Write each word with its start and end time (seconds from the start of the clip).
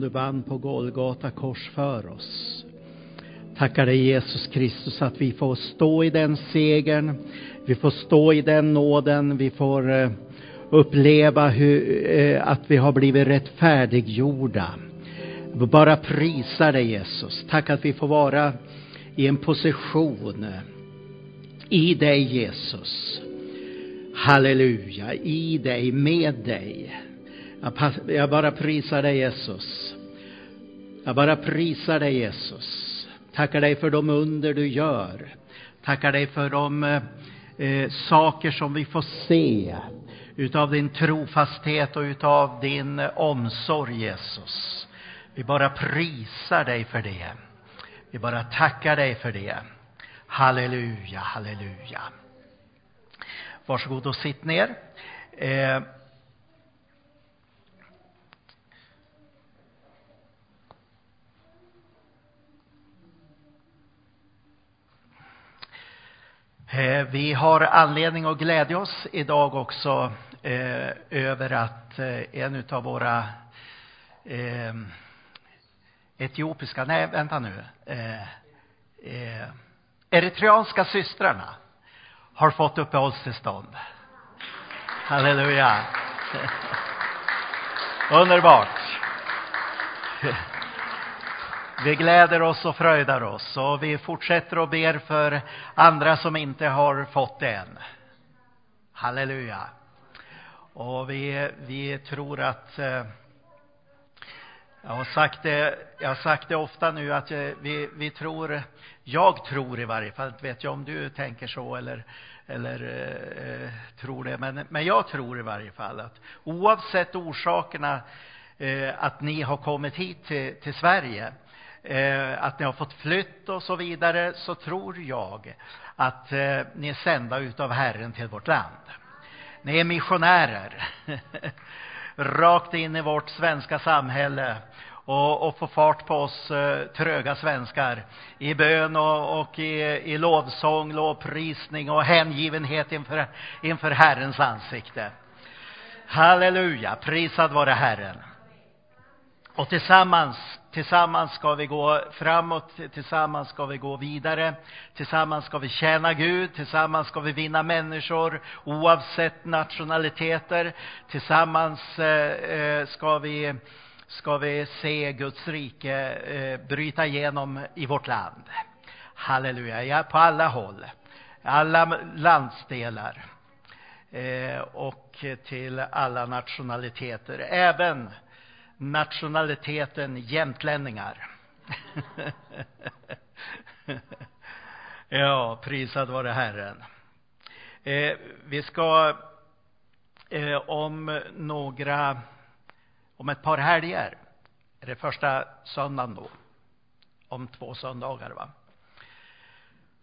du 0.00 0.08
vann 0.08 0.42
på 0.42 0.58
Golgata 0.58 1.30
kors 1.30 1.70
för 1.74 2.12
oss. 2.12 2.64
Tackar 3.56 3.86
dig 3.86 4.04
Jesus 4.04 4.46
Kristus 4.46 5.02
att 5.02 5.20
vi 5.20 5.32
får 5.32 5.54
stå 5.54 6.04
i 6.04 6.10
den 6.10 6.36
segern, 6.36 7.14
vi 7.64 7.74
får 7.74 7.90
stå 7.90 8.32
i 8.32 8.42
den 8.42 8.74
nåden, 8.74 9.36
vi 9.36 9.50
får 9.50 9.92
eh, 9.92 10.10
uppleva 10.70 11.48
hur, 11.48 12.06
eh, 12.10 12.48
att 12.48 12.60
vi 12.66 12.76
har 12.76 12.92
blivit 12.92 13.26
rättfärdiggjorda. 13.26 14.74
Vi 15.52 15.66
bara 15.66 15.96
prisar 15.96 16.72
dig 16.72 16.90
Jesus. 16.90 17.44
Tack 17.50 17.70
att 17.70 17.84
vi 17.84 17.92
får 17.92 18.08
vara 18.08 18.52
i 19.16 19.26
en 19.26 19.36
position 19.36 20.46
i 21.68 21.94
dig 21.94 22.22
Jesus. 22.22 23.20
Halleluja, 24.14 25.14
i 25.14 25.58
dig, 25.58 25.92
med 25.92 26.34
dig. 26.34 27.00
Jag 28.06 28.30
bara 28.30 28.50
prisar 28.50 29.02
dig 29.02 29.16
Jesus. 29.16 29.94
Jag 31.04 31.14
bara 31.14 31.36
prisar 31.36 32.00
dig 32.00 32.18
Jesus. 32.18 33.06
Tackar 33.34 33.60
dig 33.60 33.76
för 33.76 33.90
de 33.90 34.10
under 34.10 34.54
du 34.54 34.68
gör. 34.68 35.34
Tackar 35.84 36.12
dig 36.12 36.26
för 36.26 36.50
de 36.50 36.84
eh, 36.84 37.02
eh 37.66 37.90
saker 37.90 38.50
som 38.50 38.74
vi 38.74 38.84
får 38.84 39.02
se 39.02 39.76
utav 40.36 40.70
din 40.70 40.88
trofasthet 40.88 41.96
och 41.96 42.02
utav 42.02 42.60
din 42.60 42.98
eh, 42.98 43.10
omsorg 43.18 43.96
Jesus. 43.96 44.86
Vi 45.34 45.44
bara 45.44 45.70
prisar 45.70 46.64
dig 46.64 46.84
för 46.84 47.02
det. 47.02 47.32
Vi 48.10 48.18
bara 48.18 48.44
tackar 48.44 48.96
dig 48.96 49.14
för 49.14 49.32
det. 49.32 49.56
Halleluja, 50.26 51.18
halleluja. 51.18 52.02
Varsågod 53.66 54.06
och 54.06 54.16
sitt 54.16 54.44
ner. 54.44 54.74
Eh, 55.38 55.82
Eh, 66.72 67.04
vi 67.04 67.32
har 67.32 67.60
anledning 67.60 68.24
att 68.24 68.38
glädja 68.38 68.78
oss 68.78 69.06
idag 69.12 69.54
också 69.54 70.12
eh, 70.42 70.90
över 71.10 71.52
att 71.52 71.98
eh, 71.98 72.40
en 72.40 72.64
av 72.70 72.82
våra 72.82 73.24
eh, 74.24 74.74
etiopiska, 76.18 76.84
nej 76.84 77.06
vänta 77.06 77.38
nu, 77.38 77.64
eh, 77.86 78.22
eh, 79.02 79.48
eritreanska 80.10 80.84
systrarna 80.84 81.54
har 82.34 82.50
fått 82.50 82.78
uppehållstillstånd. 82.78 83.76
Halleluja. 84.86 85.84
Underbart. 88.10 88.80
Vi 91.84 91.94
gläder 91.94 92.42
oss 92.42 92.64
och 92.64 92.76
fröjdar 92.76 93.22
oss 93.22 93.56
och 93.56 93.82
vi 93.82 93.98
fortsätter 93.98 94.58
och 94.58 94.68
ber 94.68 94.98
för 94.98 95.40
andra 95.74 96.16
som 96.16 96.36
inte 96.36 96.66
har 96.66 97.04
fått 97.04 97.40
det 97.40 97.54
än. 97.54 97.78
Halleluja. 98.92 99.60
Och 100.72 101.10
vi, 101.10 101.50
vi 101.66 101.98
tror 101.98 102.40
att 102.40 102.78
eh, 102.78 103.04
jag 104.82 104.90
har 104.90 105.04
sagt 105.04 105.42
det, 105.42 105.78
jag 106.00 106.08
har 106.08 106.14
sagt 106.14 106.48
det 106.48 106.56
ofta 106.56 106.90
nu 106.90 107.12
att 107.12 107.30
eh, 107.30 107.48
vi, 107.60 107.88
vi 107.96 108.10
tror, 108.10 108.62
jag 109.04 109.44
tror 109.44 109.80
i 109.80 109.84
varje 109.84 110.12
fall, 110.12 110.28
inte 110.28 110.42
vet 110.42 110.64
jag 110.64 110.72
om 110.72 110.84
du 110.84 111.10
tänker 111.10 111.46
så 111.46 111.76
eller, 111.76 112.04
eller 112.46 112.82
eh, 113.36 113.70
tror 114.00 114.24
det, 114.24 114.38
men, 114.38 114.66
men 114.68 114.84
jag 114.84 115.08
tror 115.08 115.38
i 115.38 115.42
varje 115.42 115.70
fall 115.70 116.00
att 116.00 116.20
oavsett 116.44 117.16
orsakerna 117.16 118.00
eh, 118.58 119.04
att 119.04 119.20
ni 119.20 119.42
har 119.42 119.56
kommit 119.56 119.94
hit 119.94 120.24
till, 120.24 120.54
till 120.60 120.74
Sverige 120.74 121.26
eh, 121.26 121.32
Eh, 121.82 122.44
att 122.44 122.58
ni 122.58 122.64
har 122.64 122.72
fått 122.72 122.92
flytt 122.92 123.48
och 123.48 123.62
så 123.62 123.76
vidare, 123.76 124.32
så 124.36 124.54
tror 124.54 124.98
jag 124.98 125.54
att 125.96 126.32
eh, 126.32 126.60
ni 126.74 126.88
är 126.88 126.94
sända 126.94 127.38
utav 127.38 127.72
Herren 127.72 128.12
till 128.12 128.26
vårt 128.26 128.48
land. 128.48 128.76
Ni 129.62 129.80
är 129.80 129.84
missionärer, 129.84 130.88
rakt 132.16 132.74
in 132.74 132.96
i 132.96 133.00
vårt 133.00 133.30
svenska 133.30 133.78
samhälle 133.78 134.56
och, 135.04 135.48
och 135.48 135.58
få 135.58 135.66
fart 135.66 136.06
på 136.06 136.14
oss 136.14 136.50
eh, 136.50 136.86
tröga 136.86 137.34
svenskar 137.34 138.04
i 138.38 138.54
bön 138.54 138.96
och, 138.96 139.40
och 139.40 139.58
i, 139.58 139.82
i 140.04 140.18
lovsång, 140.18 140.92
lovprisning 140.92 141.90
och 141.90 142.04
hängivenhet 142.04 142.92
inför, 142.92 143.26
inför 143.62 143.90
Herrens 143.90 144.40
ansikte. 144.40 145.10
Halleluja, 146.06 146.96
prisad 146.96 147.52
vare 147.52 147.70
Herren. 147.70 148.16
Och 149.54 149.68
tillsammans, 149.68 150.59
tillsammans 150.72 151.32
ska 151.32 151.54
vi 151.54 151.66
gå 151.66 152.00
framåt, 152.12 152.72
tillsammans 152.92 153.48
ska 153.48 153.66
vi 153.66 153.78
gå 153.78 153.96
vidare, 153.96 154.54
tillsammans 154.94 155.44
ska 155.44 155.58
vi 155.58 155.68
tjäna 155.68 156.12
Gud, 156.12 156.54
tillsammans 156.54 157.08
ska 157.08 157.20
vi 157.20 157.32
vinna 157.32 157.62
människor 157.62 158.42
oavsett 158.64 159.44
nationaliteter, 159.44 160.72
tillsammans 161.08 161.98
eh, 161.98 162.50
eh, 162.50 162.86
ska 162.86 163.18
vi 163.18 163.54
ska 164.06 164.38
vi 164.38 164.66
se 164.66 165.12
Guds 165.12 165.48
rike 165.48 165.94
eh, 166.12 166.60
bryta 166.68 167.06
igenom 167.06 167.60
i 167.74 167.86
vårt 167.86 168.06
land. 168.06 168.44
Halleluja, 169.14 169.84
ja, 169.84 170.02
på 170.02 170.18
alla 170.18 170.48
håll, 170.48 170.86
alla 171.42 171.98
landsdelar 172.16 173.24
eh, 174.10 174.60
och 174.60 175.24
till 175.44 175.78
alla 175.78 176.26
nationaliteter, 176.26 177.38
även 177.38 178.10
nationaliteten 178.80 180.16
jämtlänningar. 180.16 181.30
ja, 185.08 185.60
prisad 185.62 186.10
vare 186.10 186.28
Herren. 186.28 186.84
Eh, 187.82 188.16
vi 188.44 188.62
ska 188.62 189.16
eh, 190.30 190.56
om 190.56 191.20
några, 191.36 192.20
om 193.16 193.28
ett 193.28 193.42
par 193.42 193.58
helger, 193.58 194.18
är 194.80 194.86
det 194.86 194.96
första 194.96 195.44
söndagen 195.64 196.14
då, 196.14 196.30
om 197.28 197.48
två 197.48 197.74
söndagar 197.74 198.30
va? 198.30 198.50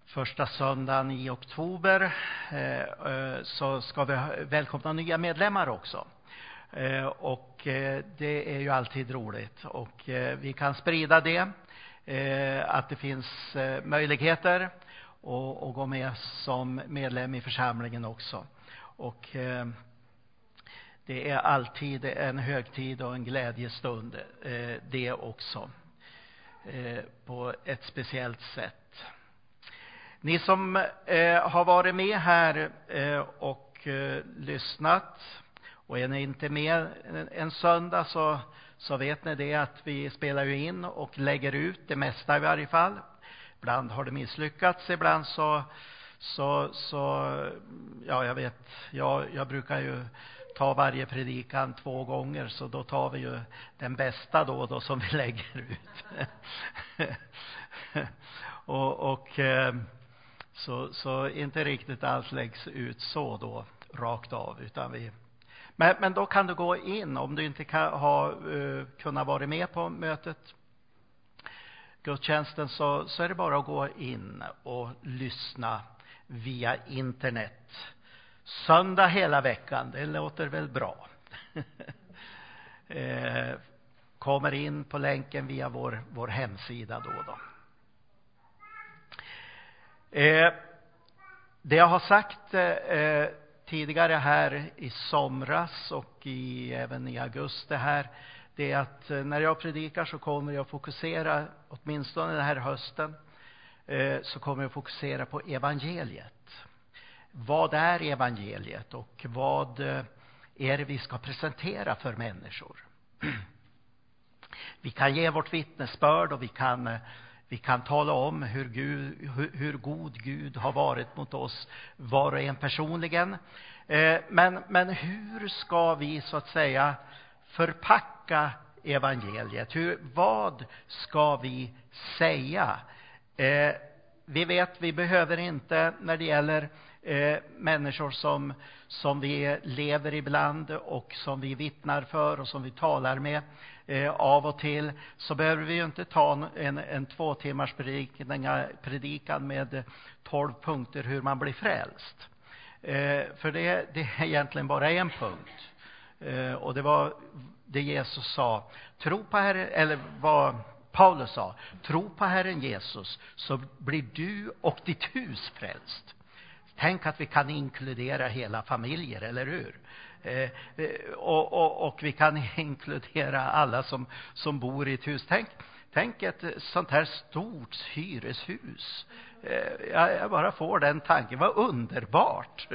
Första 0.05 0.47
söndagen 0.47 1.11
i 1.11 1.29
oktober 1.29 2.15
eh, 2.51 2.81
eh 2.81 3.43
så 3.43 3.81
ska 3.81 4.05
vi 4.05 4.19
välkomna 4.43 4.93
nya 4.93 5.17
medlemmar 5.17 5.69
också. 5.69 6.07
Eh, 6.71 7.05
och 7.05 7.67
eh, 7.67 8.03
det 8.17 8.55
är 8.55 8.59
ju 8.59 8.69
alltid 8.69 9.11
roligt 9.11 9.65
och 9.65 10.09
eh, 10.09 10.37
vi 10.37 10.53
kan 10.53 10.75
sprida 10.75 11.21
det, 11.21 11.47
att 12.67 12.89
det 12.89 12.95
finns 12.95 13.55
möjligheter 13.83 14.61
att 14.61 15.73
gå 15.75 15.85
med 15.85 16.17
som 16.17 16.81
medlem 16.87 17.35
i 17.35 17.41
församlingen 17.41 18.05
också. 18.05 18.47
Och 18.79 19.27
det 21.05 21.29
är 21.29 21.37
alltid 21.37 22.05
en 22.05 22.37
högtid 22.37 23.01
och 23.01 23.15
en 23.15 23.23
glädjestund 23.23 24.17
det 24.89 25.11
också. 25.11 25.69
På 27.25 27.53
ett 27.65 27.83
speciellt 27.83 28.41
sätt. 28.41 29.03
Ni 30.21 30.39
som 30.39 30.75
har 31.43 31.65
varit 31.65 31.95
med 31.95 32.19
här 32.19 32.69
och 33.39 33.87
lyssnat 34.37 35.21
och 35.87 35.99
är 35.99 36.07
ni 36.07 36.21
inte 36.21 36.49
med 36.49 36.87
en 37.31 37.51
söndag 37.51 38.03
så, 38.03 38.39
så 38.77 38.97
vet 38.97 39.25
ni 39.25 39.35
det 39.35 39.53
att 39.53 39.81
vi 39.83 40.09
spelar 40.09 40.43
ju 40.43 40.57
in 40.57 40.85
och 40.85 41.19
lägger 41.19 41.51
ut 41.51 41.79
det 41.87 41.95
mesta 41.95 42.37
i 42.37 42.39
varje 42.39 42.67
fall. 42.67 42.99
Ibland 43.59 43.91
har 43.91 44.05
det 44.05 44.11
misslyckats, 44.11 44.89
ibland 44.89 45.25
så, 45.27 45.63
så, 46.19 46.69
så 46.73 46.99
ja 48.07 48.25
jag 48.25 48.35
vet, 48.35 48.69
jag, 48.91 49.25
jag 49.33 49.47
brukar 49.47 49.79
ju 49.79 50.05
ta 50.57 50.73
varje 50.73 51.05
predikan 51.05 51.73
två 51.73 52.03
gånger 52.03 52.47
så 52.47 52.67
då 52.67 52.83
tar 52.83 53.09
vi 53.09 53.19
ju 53.19 53.39
den 53.77 53.95
bästa 53.95 54.43
då, 54.43 54.65
då 54.65 54.79
som 54.79 54.99
vi 54.99 55.11
lägger 55.17 55.57
ut. 55.57 56.05
och, 58.65 59.11
och 59.11 59.39
eh, 59.39 59.75
så, 60.53 60.93
så 60.93 61.29
inte 61.29 61.63
riktigt 61.63 62.03
allt 62.03 62.31
läggs 62.31 62.67
ut 62.67 63.01
så 63.01 63.37
då 63.37 63.65
rakt 63.93 64.33
av 64.33 64.61
utan 64.61 64.91
vi 64.91 65.11
men, 65.79 65.95
men 65.99 66.13
då 66.13 66.25
kan 66.25 66.47
du 66.47 66.55
gå 66.55 66.75
in 66.75 67.17
om 67.17 67.35
du 67.35 67.45
inte 67.45 67.63
kan 67.63 67.93
ha 67.93 68.31
uh, 68.31 68.85
kunnat 68.97 69.27
vara 69.27 69.47
med 69.47 69.71
på 69.71 69.89
mötet 69.89 70.53
gudstjänsten 72.03 72.69
så, 72.69 73.07
så 73.07 73.23
är 73.23 73.29
det 73.29 73.35
bara 73.35 73.57
att 73.57 73.65
gå 73.65 73.87
in 73.97 74.43
och 74.63 74.89
lyssna 75.01 75.81
via 76.27 76.75
internet. 76.85 77.71
Söndag 78.43 79.07
hela 79.07 79.41
veckan, 79.41 79.91
det 79.91 80.05
låter 80.05 80.47
väl 80.47 80.69
bra. 80.69 81.07
eh, 82.87 83.55
kommer 84.19 84.53
in 84.53 84.83
på 84.83 84.97
länken 84.97 85.47
via 85.47 85.69
vår, 85.69 86.03
vår 86.09 86.27
hemsida 86.27 86.99
då. 86.99 87.11
då. 87.25 87.37
Eh, 90.19 90.53
det 91.61 91.75
jag 91.75 91.87
har 91.87 91.99
sagt 91.99 92.53
eh, 92.53 92.61
eh 92.61 93.29
tidigare 93.67 94.13
här 94.13 94.69
i 94.75 94.89
somras 94.89 95.91
och 95.91 96.19
i, 96.23 96.73
även 96.73 97.07
i 97.07 97.17
augusti 97.17 97.75
här, 97.75 98.09
det 98.55 98.71
är 98.71 98.77
att 98.77 99.11
eh, 99.11 99.23
när 99.23 99.41
jag 99.41 99.59
predikar 99.59 100.05
så 100.05 100.17
kommer 100.17 100.53
jag 100.53 100.67
fokusera, 100.67 101.45
åtminstone 101.67 102.33
den 102.33 102.45
här 102.45 102.55
hösten, 102.55 103.15
eh, 103.87 104.21
så 104.23 104.39
kommer 104.39 104.63
jag 104.63 104.71
fokusera 104.71 105.25
på 105.25 105.39
evangeliet. 105.39 106.65
Vad 107.31 107.73
är 107.73 108.01
evangeliet 108.01 108.93
och 108.93 109.25
vad 109.29 109.79
eh, 109.79 110.03
är 110.55 110.77
det 110.77 110.83
vi 110.83 110.97
ska 110.97 111.17
presentera 111.17 111.95
för 111.95 112.15
människor? 112.15 112.85
Vi 114.81 114.91
kan 114.91 115.15
ge 115.15 115.29
vårt 115.29 115.53
vittnesbörd 115.53 116.33
och 116.33 116.43
vi 116.43 116.47
kan, 116.47 116.97
vi 117.49 117.57
kan 117.57 117.83
tala 117.83 118.13
om 118.13 118.43
hur, 118.43 118.65
Gud, 118.65 119.29
hur, 119.35 119.51
hur 119.53 119.73
god 119.73 120.23
Gud 120.23 120.57
har 120.57 120.71
varit 120.71 121.17
mot 121.17 121.33
oss, 121.33 121.67
var 121.95 122.31
och 122.31 122.39
en 122.39 122.55
personligen. 122.55 123.37
Eh, 123.87 124.17
men, 124.29 124.59
men 124.69 124.89
hur 124.89 125.47
ska 125.47 125.95
vi 125.95 126.21
så 126.21 126.37
att 126.37 126.47
säga 126.47 126.95
förpacka 127.45 128.51
evangeliet? 128.83 129.75
Hur, 129.75 129.99
vad 130.13 130.65
ska 130.87 131.35
vi 131.35 131.73
säga? 132.17 132.79
Eh, 133.37 133.75
vi 134.25 134.45
vet, 134.45 134.81
vi 134.81 134.93
behöver 134.93 135.37
inte 135.37 135.93
när 136.01 136.17
det 136.17 136.25
gäller 136.25 136.69
eh, 137.01 137.37
människor 137.57 138.11
som, 138.11 138.53
som 138.87 139.19
vi 139.19 139.57
lever 139.63 140.13
ibland 140.13 140.71
och 140.71 141.13
som 141.13 141.41
vi 141.41 141.55
vittnar 141.55 142.01
för 142.01 142.39
och 142.39 142.47
som 142.47 142.63
vi 142.63 142.71
talar 142.71 143.19
med 143.19 143.41
eh, 143.87 144.09
av 144.09 144.45
och 144.45 144.59
till, 144.59 144.91
så 145.17 145.35
behöver 145.35 145.63
vi 145.63 145.73
ju 145.73 145.85
inte 145.85 146.05
ta 146.05 146.49
en, 146.55 146.77
en 146.77 147.05
två 147.05 147.35
timmars 147.35 147.73
predikan 148.81 149.47
med 149.47 149.83
tolv 150.23 150.53
punkter 150.61 151.03
hur 151.03 151.21
man 151.21 151.39
blir 151.39 151.53
frälst. 151.53 152.29
Eh, 152.81 153.23
för 153.37 153.51
det, 153.51 153.85
det 153.93 154.01
är 154.01 154.23
egentligen 154.23 154.67
bara 154.67 154.91
en 154.91 155.09
punkt. 155.09 155.69
Eh, 156.19 156.53
och 156.53 156.73
det 156.73 156.81
var 156.81 157.13
det 157.65 157.81
Jesus 157.81 158.33
sa. 158.33 158.71
Tro 158.97 159.23
på 159.23 159.37
Herren, 159.37 159.67
eller 159.71 159.99
vad 160.19 160.55
Paulus 160.91 161.31
sa. 161.31 161.55
Tro 161.83 162.09
på 162.09 162.25
Herren 162.25 162.61
Jesus 162.61 163.19
så 163.35 163.59
blir 163.77 164.05
du 164.13 164.51
och 164.61 164.79
ditt 164.85 165.03
hus 165.03 165.51
frälst. 165.55 166.15
Tänk 166.75 167.05
att 167.05 167.21
vi 167.21 167.25
kan 167.25 167.49
inkludera 167.49 168.27
hela 168.27 168.61
familjer, 168.61 169.21
eller 169.21 169.45
hur? 169.45 169.79
Eh, 170.23 170.49
eh, 170.75 171.13
och, 171.17 171.53
och, 171.53 171.87
och, 171.87 172.03
vi 172.03 172.11
kan 172.11 172.41
inkludera 172.55 173.41
alla 173.41 173.83
som, 173.83 174.05
som 174.33 174.59
bor 174.59 174.87
i 174.87 174.93
ett 174.93 175.07
hus. 175.07 175.25
Tänk, 175.27 175.47
tänk 175.97 176.23
ett 176.23 176.43
sånt 176.57 176.91
här 176.91 177.05
stort 177.05 177.75
hyreshus 177.75 179.05
eh, 179.43 180.19
jag 180.19 180.31
bara 180.31 180.51
får 180.51 180.79
den 180.79 180.99
tanken, 180.99 181.39
vad 181.39 181.57
underbart! 181.57 182.67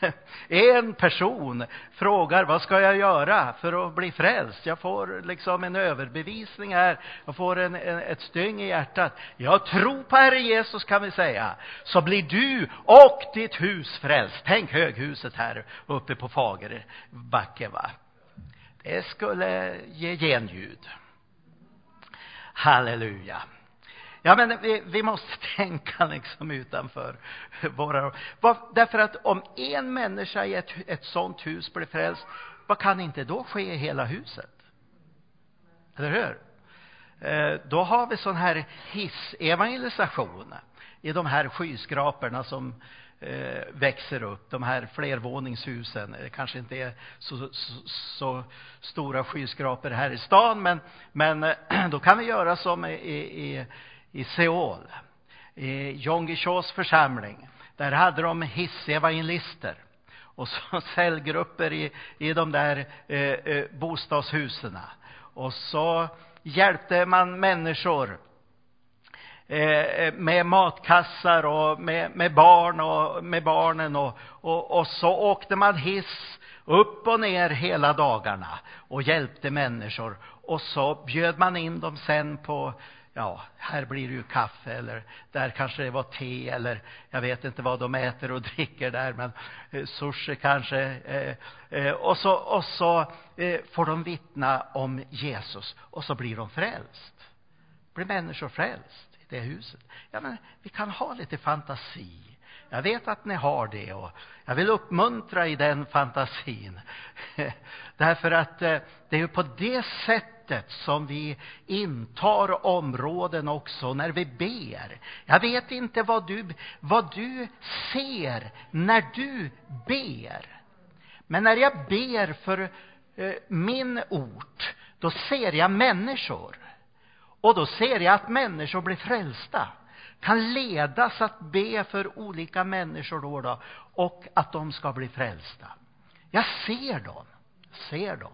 En 0.48 0.94
person 0.94 1.64
frågar, 1.92 2.44
vad 2.44 2.62
ska 2.62 2.80
jag 2.80 2.96
göra 2.96 3.52
för 3.52 3.86
att 3.86 3.94
bli 3.94 4.12
frälst? 4.12 4.66
Jag 4.66 4.78
får 4.78 5.22
liksom 5.24 5.64
en 5.64 5.76
överbevisning 5.76 6.74
här, 6.74 7.00
jag 7.24 7.36
får 7.36 7.58
en, 7.58 7.74
en, 7.74 7.98
ett 7.98 8.20
styng 8.20 8.62
i 8.62 8.68
hjärtat. 8.68 9.12
Jag 9.36 9.66
tror 9.66 10.02
på 10.02 10.16
Herre 10.16 10.40
Jesus 10.40 10.84
kan 10.84 11.02
vi 11.02 11.10
säga, 11.10 11.56
så 11.84 12.00
blir 12.00 12.22
du 12.22 12.68
och 12.84 13.22
ditt 13.34 13.60
hus 13.60 13.98
frälst. 13.98 14.42
Tänk 14.44 14.72
höghuset 14.72 15.34
här 15.34 15.64
uppe 15.86 16.14
på 16.14 16.28
Fagerbacke 16.28 17.68
va. 17.68 17.90
Det 18.82 19.06
skulle 19.06 19.76
ge 19.86 20.16
genljud. 20.16 20.88
Halleluja. 22.58 23.42
Ja, 24.22 24.36
men 24.36 24.58
vi, 24.62 24.82
vi 24.86 25.02
måste 25.02 25.36
tänka 25.56 26.06
liksom 26.06 26.50
utanför 26.50 27.16
våra... 27.76 28.12
Var, 28.40 28.56
därför 28.74 28.98
att 28.98 29.16
om 29.16 29.42
en 29.56 29.92
människa 29.92 30.44
i 30.44 30.54
ett, 30.54 30.70
ett 30.86 31.04
sånt 31.04 31.46
hus 31.46 31.72
blir 31.72 31.86
frälst, 31.86 32.26
vad 32.66 32.78
kan 32.78 33.00
inte 33.00 33.24
då 33.24 33.44
ske 33.44 33.74
i 33.74 33.76
hela 33.76 34.04
huset? 34.04 34.50
Eller 35.96 36.10
hur? 36.10 36.38
Eh, 37.28 37.60
då 37.68 37.82
har 37.82 38.06
vi 38.06 38.16
sån 38.16 38.36
här 38.36 38.64
hissevangelisation 38.90 40.54
i 41.00 41.12
de 41.12 41.26
här 41.26 41.48
skyskraporna 41.48 42.44
som 42.44 42.74
Eh, 43.20 43.62
växer 43.72 44.22
upp, 44.22 44.50
de 44.50 44.62
här 44.62 44.88
flervåningshusen. 44.94 46.16
Det 46.22 46.30
kanske 46.30 46.58
inte 46.58 46.76
är 46.76 46.92
så, 47.18 47.48
så, 47.52 47.72
så 47.86 48.44
stora 48.80 49.24
skyskrapor 49.24 49.90
här 49.90 50.10
i 50.10 50.18
stan, 50.18 50.62
men, 50.62 50.80
men 51.12 51.42
eh, 51.42 51.54
då 51.90 52.00
kan 52.00 52.18
vi 52.18 52.24
göra 52.24 52.56
som 52.56 52.84
i, 52.84 52.94
i 52.94 53.66
i 54.12 54.24
Seoul, 54.24 54.80
i 55.54 55.92
Jongishos 55.92 56.72
församling. 56.72 57.48
Där 57.76 57.92
hade 57.92 58.22
de 58.22 58.42
hissevangelister 58.42 59.74
och 60.20 60.48
så 60.48 60.80
cellgrupper 60.94 61.72
i, 61.72 61.90
i 62.18 62.32
de 62.32 62.52
där 62.52 62.86
eh, 63.08 63.20
eh, 63.20 63.64
bostadshusen. 63.72 64.78
Och 65.34 65.52
så 65.52 66.08
hjälpte 66.42 67.06
man 67.06 67.40
människor 67.40 68.18
Eh, 69.50 69.60
eh, 69.60 70.14
med 70.14 70.46
matkassar 70.46 71.46
och 71.46 71.80
med, 71.80 72.16
med 72.16 72.34
barn 72.34 72.80
och 72.80 73.24
med 73.24 73.44
barnen 73.44 73.96
och, 73.96 74.18
och, 74.20 74.78
och 74.78 74.86
så 74.86 75.08
åkte 75.08 75.56
man 75.56 75.76
hiss 75.76 76.38
upp 76.64 77.06
och 77.06 77.20
ner 77.20 77.50
hela 77.50 77.92
dagarna 77.92 78.58
och 78.88 79.02
hjälpte 79.02 79.50
människor 79.50 80.18
och 80.22 80.60
så 80.60 81.04
bjöd 81.06 81.38
man 81.38 81.56
in 81.56 81.80
dem 81.80 81.96
sen 81.96 82.36
på 82.36 82.74
ja, 83.12 83.42
här 83.56 83.84
blir 83.84 84.08
det 84.08 84.14
ju 84.14 84.22
kaffe 84.22 84.72
eller 84.72 85.02
där 85.32 85.50
kanske 85.50 85.82
det 85.82 85.90
var 85.90 86.02
te 86.02 86.48
eller 86.48 86.82
jag 87.10 87.20
vet 87.20 87.44
inte 87.44 87.62
vad 87.62 87.80
de 87.80 87.94
äter 87.94 88.32
och 88.32 88.42
dricker 88.56 88.90
där, 88.90 89.12
men 89.12 89.32
eh, 89.70 89.86
sushi 89.86 90.36
kanske. 90.36 90.80
Eh, 90.80 91.34
eh, 91.78 91.92
och 91.92 92.16
så, 92.16 92.32
och 92.32 92.64
så 92.64 93.00
eh, 93.36 93.60
får 93.72 93.86
de 93.86 94.02
vittna 94.02 94.66
om 94.74 95.04
Jesus 95.10 95.76
och 95.78 96.04
så 96.04 96.14
blir 96.14 96.36
de 96.36 96.50
frälst. 96.50 97.14
Blir 97.94 98.06
människor 98.06 98.48
frälst 98.48 99.17
det 99.28 99.40
huset. 99.40 99.80
Ja, 100.10 100.20
men 100.20 100.36
vi 100.62 100.70
kan 100.70 100.90
ha 100.90 101.14
lite 101.14 101.38
fantasi. 101.38 102.28
Jag 102.70 102.82
vet 102.82 103.08
att 103.08 103.24
ni 103.24 103.34
har 103.34 103.68
det 103.68 103.92
och 103.92 104.10
jag 104.44 104.54
vill 104.54 104.70
uppmuntra 104.70 105.46
i 105.46 105.56
den 105.56 105.86
fantasin. 105.86 106.80
Därför 107.96 108.30
att 108.30 108.62
eh, 108.62 108.78
det 109.08 109.16
är 109.16 109.20
ju 109.20 109.28
på 109.28 109.42
det 109.42 109.84
sättet 110.06 110.70
som 110.70 111.06
vi 111.06 111.36
intar 111.66 112.66
områden 112.66 113.48
också 113.48 113.94
när 113.94 114.10
vi 114.10 114.24
ber. 114.24 115.00
Jag 115.24 115.40
vet 115.40 115.70
inte 115.70 116.02
vad 116.02 116.26
du, 116.26 116.46
vad 116.80 117.14
du 117.14 117.48
ser 117.92 118.50
när 118.70 119.04
du 119.14 119.50
ber. 119.86 120.62
Men 121.26 121.42
när 121.42 121.56
jag 121.56 121.72
ber 121.88 122.32
för 122.32 122.70
eh, 123.16 123.32
min 123.48 124.02
ort, 124.08 124.74
då 124.98 125.10
ser 125.10 125.52
jag 125.52 125.70
människor. 125.70 126.56
Och 127.40 127.54
då 127.54 127.66
ser 127.66 128.00
jag 128.00 128.14
att 128.14 128.28
människor 128.28 128.80
blir 128.80 128.96
frälsta 128.96 129.68
kan 130.20 130.52
ledas 130.52 131.20
att 131.20 131.40
be 131.40 131.84
för 131.84 132.18
olika 132.18 132.64
människor 132.64 133.20
då, 133.20 133.40
då 133.40 133.62
och 133.94 134.24
att 134.34 134.52
de 134.52 134.72
ska 134.72 134.92
bli 134.92 135.08
frälsta. 135.08 135.66
Jag 136.30 136.44
ser 136.66 137.00
dem, 137.00 137.26
ser 137.90 138.16
dem. 138.16 138.32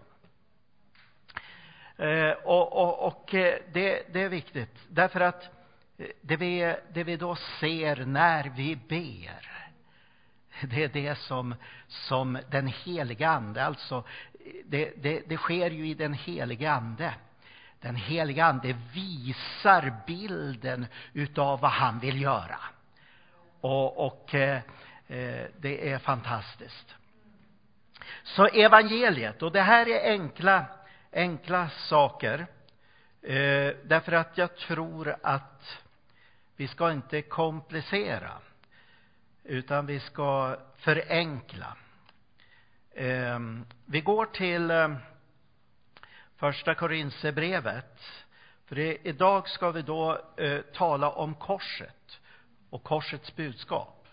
Eh, 1.97 2.31
och, 2.31 2.73
och, 2.73 3.07
och 3.07 3.33
eh, 3.33 3.59
det, 3.73 4.13
det, 4.13 4.21
är 4.21 4.29
viktigt, 4.29 4.79
därför 4.89 5.19
att 5.19 5.43
eh, 5.97 6.07
det 6.21 6.35
vi, 6.35 6.75
det 6.93 7.03
vi 7.03 7.17
då 7.17 7.35
ser 7.35 8.05
när 8.05 8.43
vi 8.55 8.75
ber, 8.75 9.69
det 10.61 10.83
är 10.83 10.87
det 10.87 11.15
som, 11.15 11.55
som 11.87 12.39
den 12.49 12.67
heliga 12.67 13.29
Ande, 13.29 13.65
alltså 13.65 14.03
det, 14.65 14.93
det, 14.97 15.21
det 15.27 15.37
sker 15.37 15.71
ju 15.71 15.87
i 15.87 15.93
den 15.93 16.13
heliga 16.13 16.71
Ande. 16.71 17.13
Den 17.81 17.95
heliga 17.95 18.45
Ande 18.45 18.75
visar 18.93 19.93
bilden 20.07 20.85
utav 21.13 21.59
vad 21.59 21.71
han 21.71 21.99
vill 21.99 22.21
göra. 22.21 22.59
Och, 23.61 24.05
och 24.05 24.35
eh, 24.35 24.61
eh, 25.07 25.45
det 25.57 25.91
är 25.91 25.97
fantastiskt. 25.97 26.95
Så 28.23 28.45
evangeliet, 28.45 29.41
och 29.41 29.51
det 29.51 29.61
här 29.61 29.89
är 29.89 30.11
enkla 30.11 30.65
enkla 31.15 31.69
saker. 31.69 32.47
Eh, 33.21 33.75
därför 33.83 34.11
att 34.11 34.37
jag 34.37 34.55
tror 34.55 35.15
att 35.23 35.83
vi 36.55 36.67
ska 36.67 36.91
inte 36.91 37.21
komplicera, 37.21 38.31
utan 39.43 39.85
vi 39.85 39.99
ska 39.99 40.57
förenkla. 40.75 41.77
Eh, 42.91 43.39
vi 43.85 44.01
går 44.01 44.25
till 44.25 44.71
eh, 44.71 44.95
första 46.35 46.75
Korinthierbrevet. 46.75 48.01
För 48.65 48.75
det, 48.75 48.97
idag 49.07 49.49
ska 49.49 49.71
vi 49.71 49.81
då 49.81 50.21
eh, 50.37 50.61
tala 50.61 51.09
om 51.09 51.35
korset 51.35 52.19
och 52.69 52.83
korsets 52.83 53.35
budskap. 53.35 54.07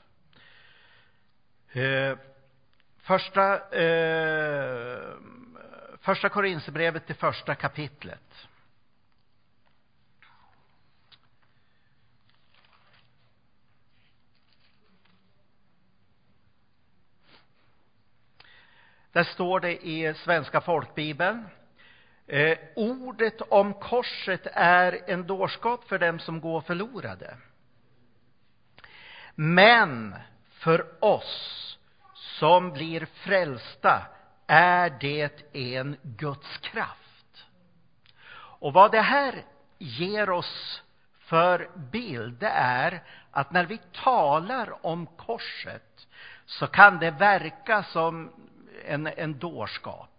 Eh, 1.73 2.17
första 2.99 3.71
eh, 3.71 5.13
Första 6.03 6.29
Korinthierbrevet, 6.29 7.07
det 7.07 7.15
första 7.15 7.55
kapitlet. 7.55 8.49
Där 19.13 19.25
står 19.25 19.61
det 19.61 19.87
i 19.87 20.15
Svenska 20.15 20.61
folkbibeln. 20.61 21.49
Eh, 22.27 22.59
ordet 22.77 23.41
om 23.41 23.75
korset 23.75 24.47
är 24.53 25.11
en 25.11 25.27
dårskap 25.27 25.85
för 25.85 25.99
dem 25.99 26.19
som 26.19 26.41
går 26.41 26.61
förlorade. 26.61 27.37
Men 29.35 30.15
för 30.51 31.05
oss 31.05 31.79
som 32.15 32.73
blir 32.73 33.07
frälsta 33.07 34.07
är 34.47 34.91
det 35.01 35.57
en 35.57 35.97
Guds 36.03 36.59
kraft. 36.59 37.47
Och 38.35 38.73
vad 38.73 38.93
det 38.93 39.01
här 39.01 39.45
ger 39.79 40.31
oss 40.31 40.83
för 41.19 41.71
bild, 41.77 42.39
det 42.39 42.53
är 42.55 43.03
att 43.31 43.53
när 43.53 43.67
vi 43.67 43.79
talar 43.93 44.87
om 44.87 45.07
korset 45.07 46.07
så 46.47 46.67
kan 46.67 46.99
det 46.99 47.11
verka 47.11 47.83
som 47.83 48.33
en, 48.85 49.07
en 49.07 49.39
dårskap 49.39 50.12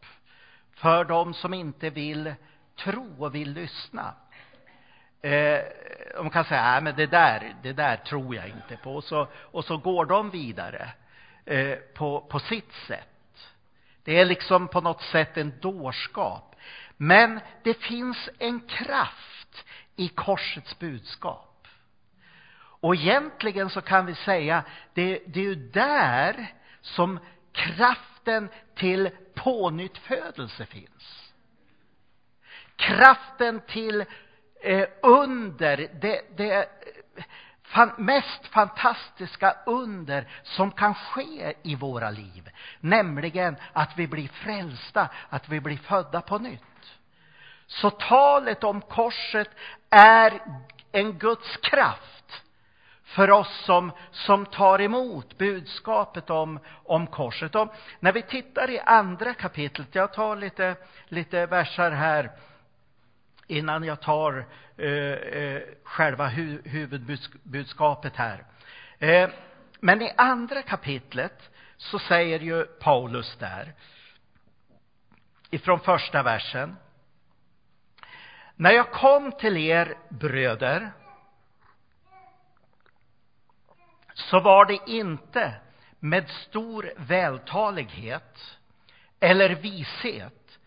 för 0.83 1.05
de 1.05 1.33
som 1.33 1.53
inte 1.53 1.89
vill 1.89 2.33
tro 2.75 3.15
och 3.23 3.35
vill 3.35 3.53
lyssna. 3.53 4.13
Eh, 5.21 5.59
de 6.15 6.29
kan 6.29 6.45
säga, 6.45 6.61
nej 6.61 6.81
men 6.81 6.95
det 6.95 7.05
där, 7.05 7.55
det 7.63 7.73
där 7.73 7.95
tror 7.95 8.35
jag 8.35 8.47
inte 8.47 8.77
på. 8.77 8.95
Och 8.95 9.03
så, 9.03 9.27
och 9.35 9.65
så 9.65 9.77
går 9.77 10.05
de 10.05 10.29
vidare 10.29 10.89
eh, 11.45 11.75
på, 11.75 12.21
på 12.21 12.39
sitt 12.39 12.73
sätt. 12.73 13.53
Det 14.03 14.19
är 14.19 14.25
liksom 14.25 14.67
på 14.67 14.81
något 14.81 15.01
sätt 15.01 15.37
en 15.37 15.53
dårskap. 15.59 16.55
Men 16.97 17.39
det 17.63 17.73
finns 17.73 18.29
en 18.39 18.59
kraft 18.59 19.65
i 19.95 20.07
korsets 20.07 20.79
budskap. 20.79 21.67
Och 22.55 22.95
egentligen 22.95 23.69
så 23.69 23.81
kan 23.81 24.05
vi 24.05 24.15
säga, 24.15 24.63
det, 24.93 25.19
det 25.25 25.39
är 25.39 25.43
ju 25.43 25.55
där 25.55 26.47
som 26.81 27.19
kraften 28.23 28.49
till 28.75 29.09
pånyttfödelse 29.35 30.65
finns. 30.65 31.33
Kraften 32.75 33.61
till 33.67 34.05
eh, 34.61 34.87
under, 35.01 35.77
det, 36.01 36.21
det 36.37 36.69
fan, 37.63 37.91
mest 37.97 38.47
fantastiska 38.47 39.55
under 39.65 40.27
som 40.43 40.71
kan 40.71 40.95
ske 40.95 41.53
i 41.63 41.75
våra 41.75 42.09
liv. 42.09 42.49
Nämligen 42.79 43.55
att 43.73 43.97
vi 43.97 44.07
blir 44.07 44.27
frälsta, 44.27 45.09
att 45.29 45.49
vi 45.49 45.59
blir 45.59 45.77
födda 45.77 46.21
på 46.21 46.37
nytt. 46.37 46.61
Så 47.67 47.89
talet 47.89 48.63
om 48.63 48.81
korset 48.81 49.49
är 49.89 50.41
en 50.91 51.19
Guds 51.19 51.57
kraft 51.57 52.43
för 53.13 53.31
oss 53.31 53.65
som, 53.65 53.91
som 54.11 54.45
tar 54.45 54.81
emot 54.81 55.37
budskapet 55.37 56.29
om, 56.29 56.59
om 56.83 57.07
korset. 57.07 57.55
Och 57.55 57.75
när 57.99 58.11
vi 58.11 58.21
tittar 58.21 58.69
i 58.69 58.79
andra 58.79 59.33
kapitlet, 59.33 59.95
jag 59.95 60.13
tar 60.13 60.35
lite, 60.35 60.75
lite 61.07 61.45
versar 61.45 61.91
här 61.91 62.31
innan 63.47 63.83
jag 63.83 64.01
tar 64.01 64.45
eh, 64.77 64.87
eh, 64.87 65.61
själva 65.83 66.27
hu 66.27 66.61
huvudbudskapet 66.65 68.15
här. 68.15 68.45
Eh, 68.99 69.29
men 69.79 70.01
i 70.01 70.13
andra 70.17 70.61
kapitlet 70.61 71.49
så 71.77 71.99
säger 71.99 72.39
ju 72.39 72.63
Paulus 72.63 73.37
där, 73.39 73.73
ifrån 75.49 75.79
första 75.79 76.23
versen. 76.23 76.75
När 78.55 78.71
jag 78.71 78.91
kom 78.91 79.31
till 79.31 79.57
er 79.57 79.97
bröder 80.09 80.91
så 84.13 84.39
var 84.39 84.65
det 84.65 84.79
inte 84.87 85.53
med 85.99 86.29
stor 86.29 86.93
vältalighet 86.97 88.57
eller 89.19 89.49
vishet, 89.49 90.59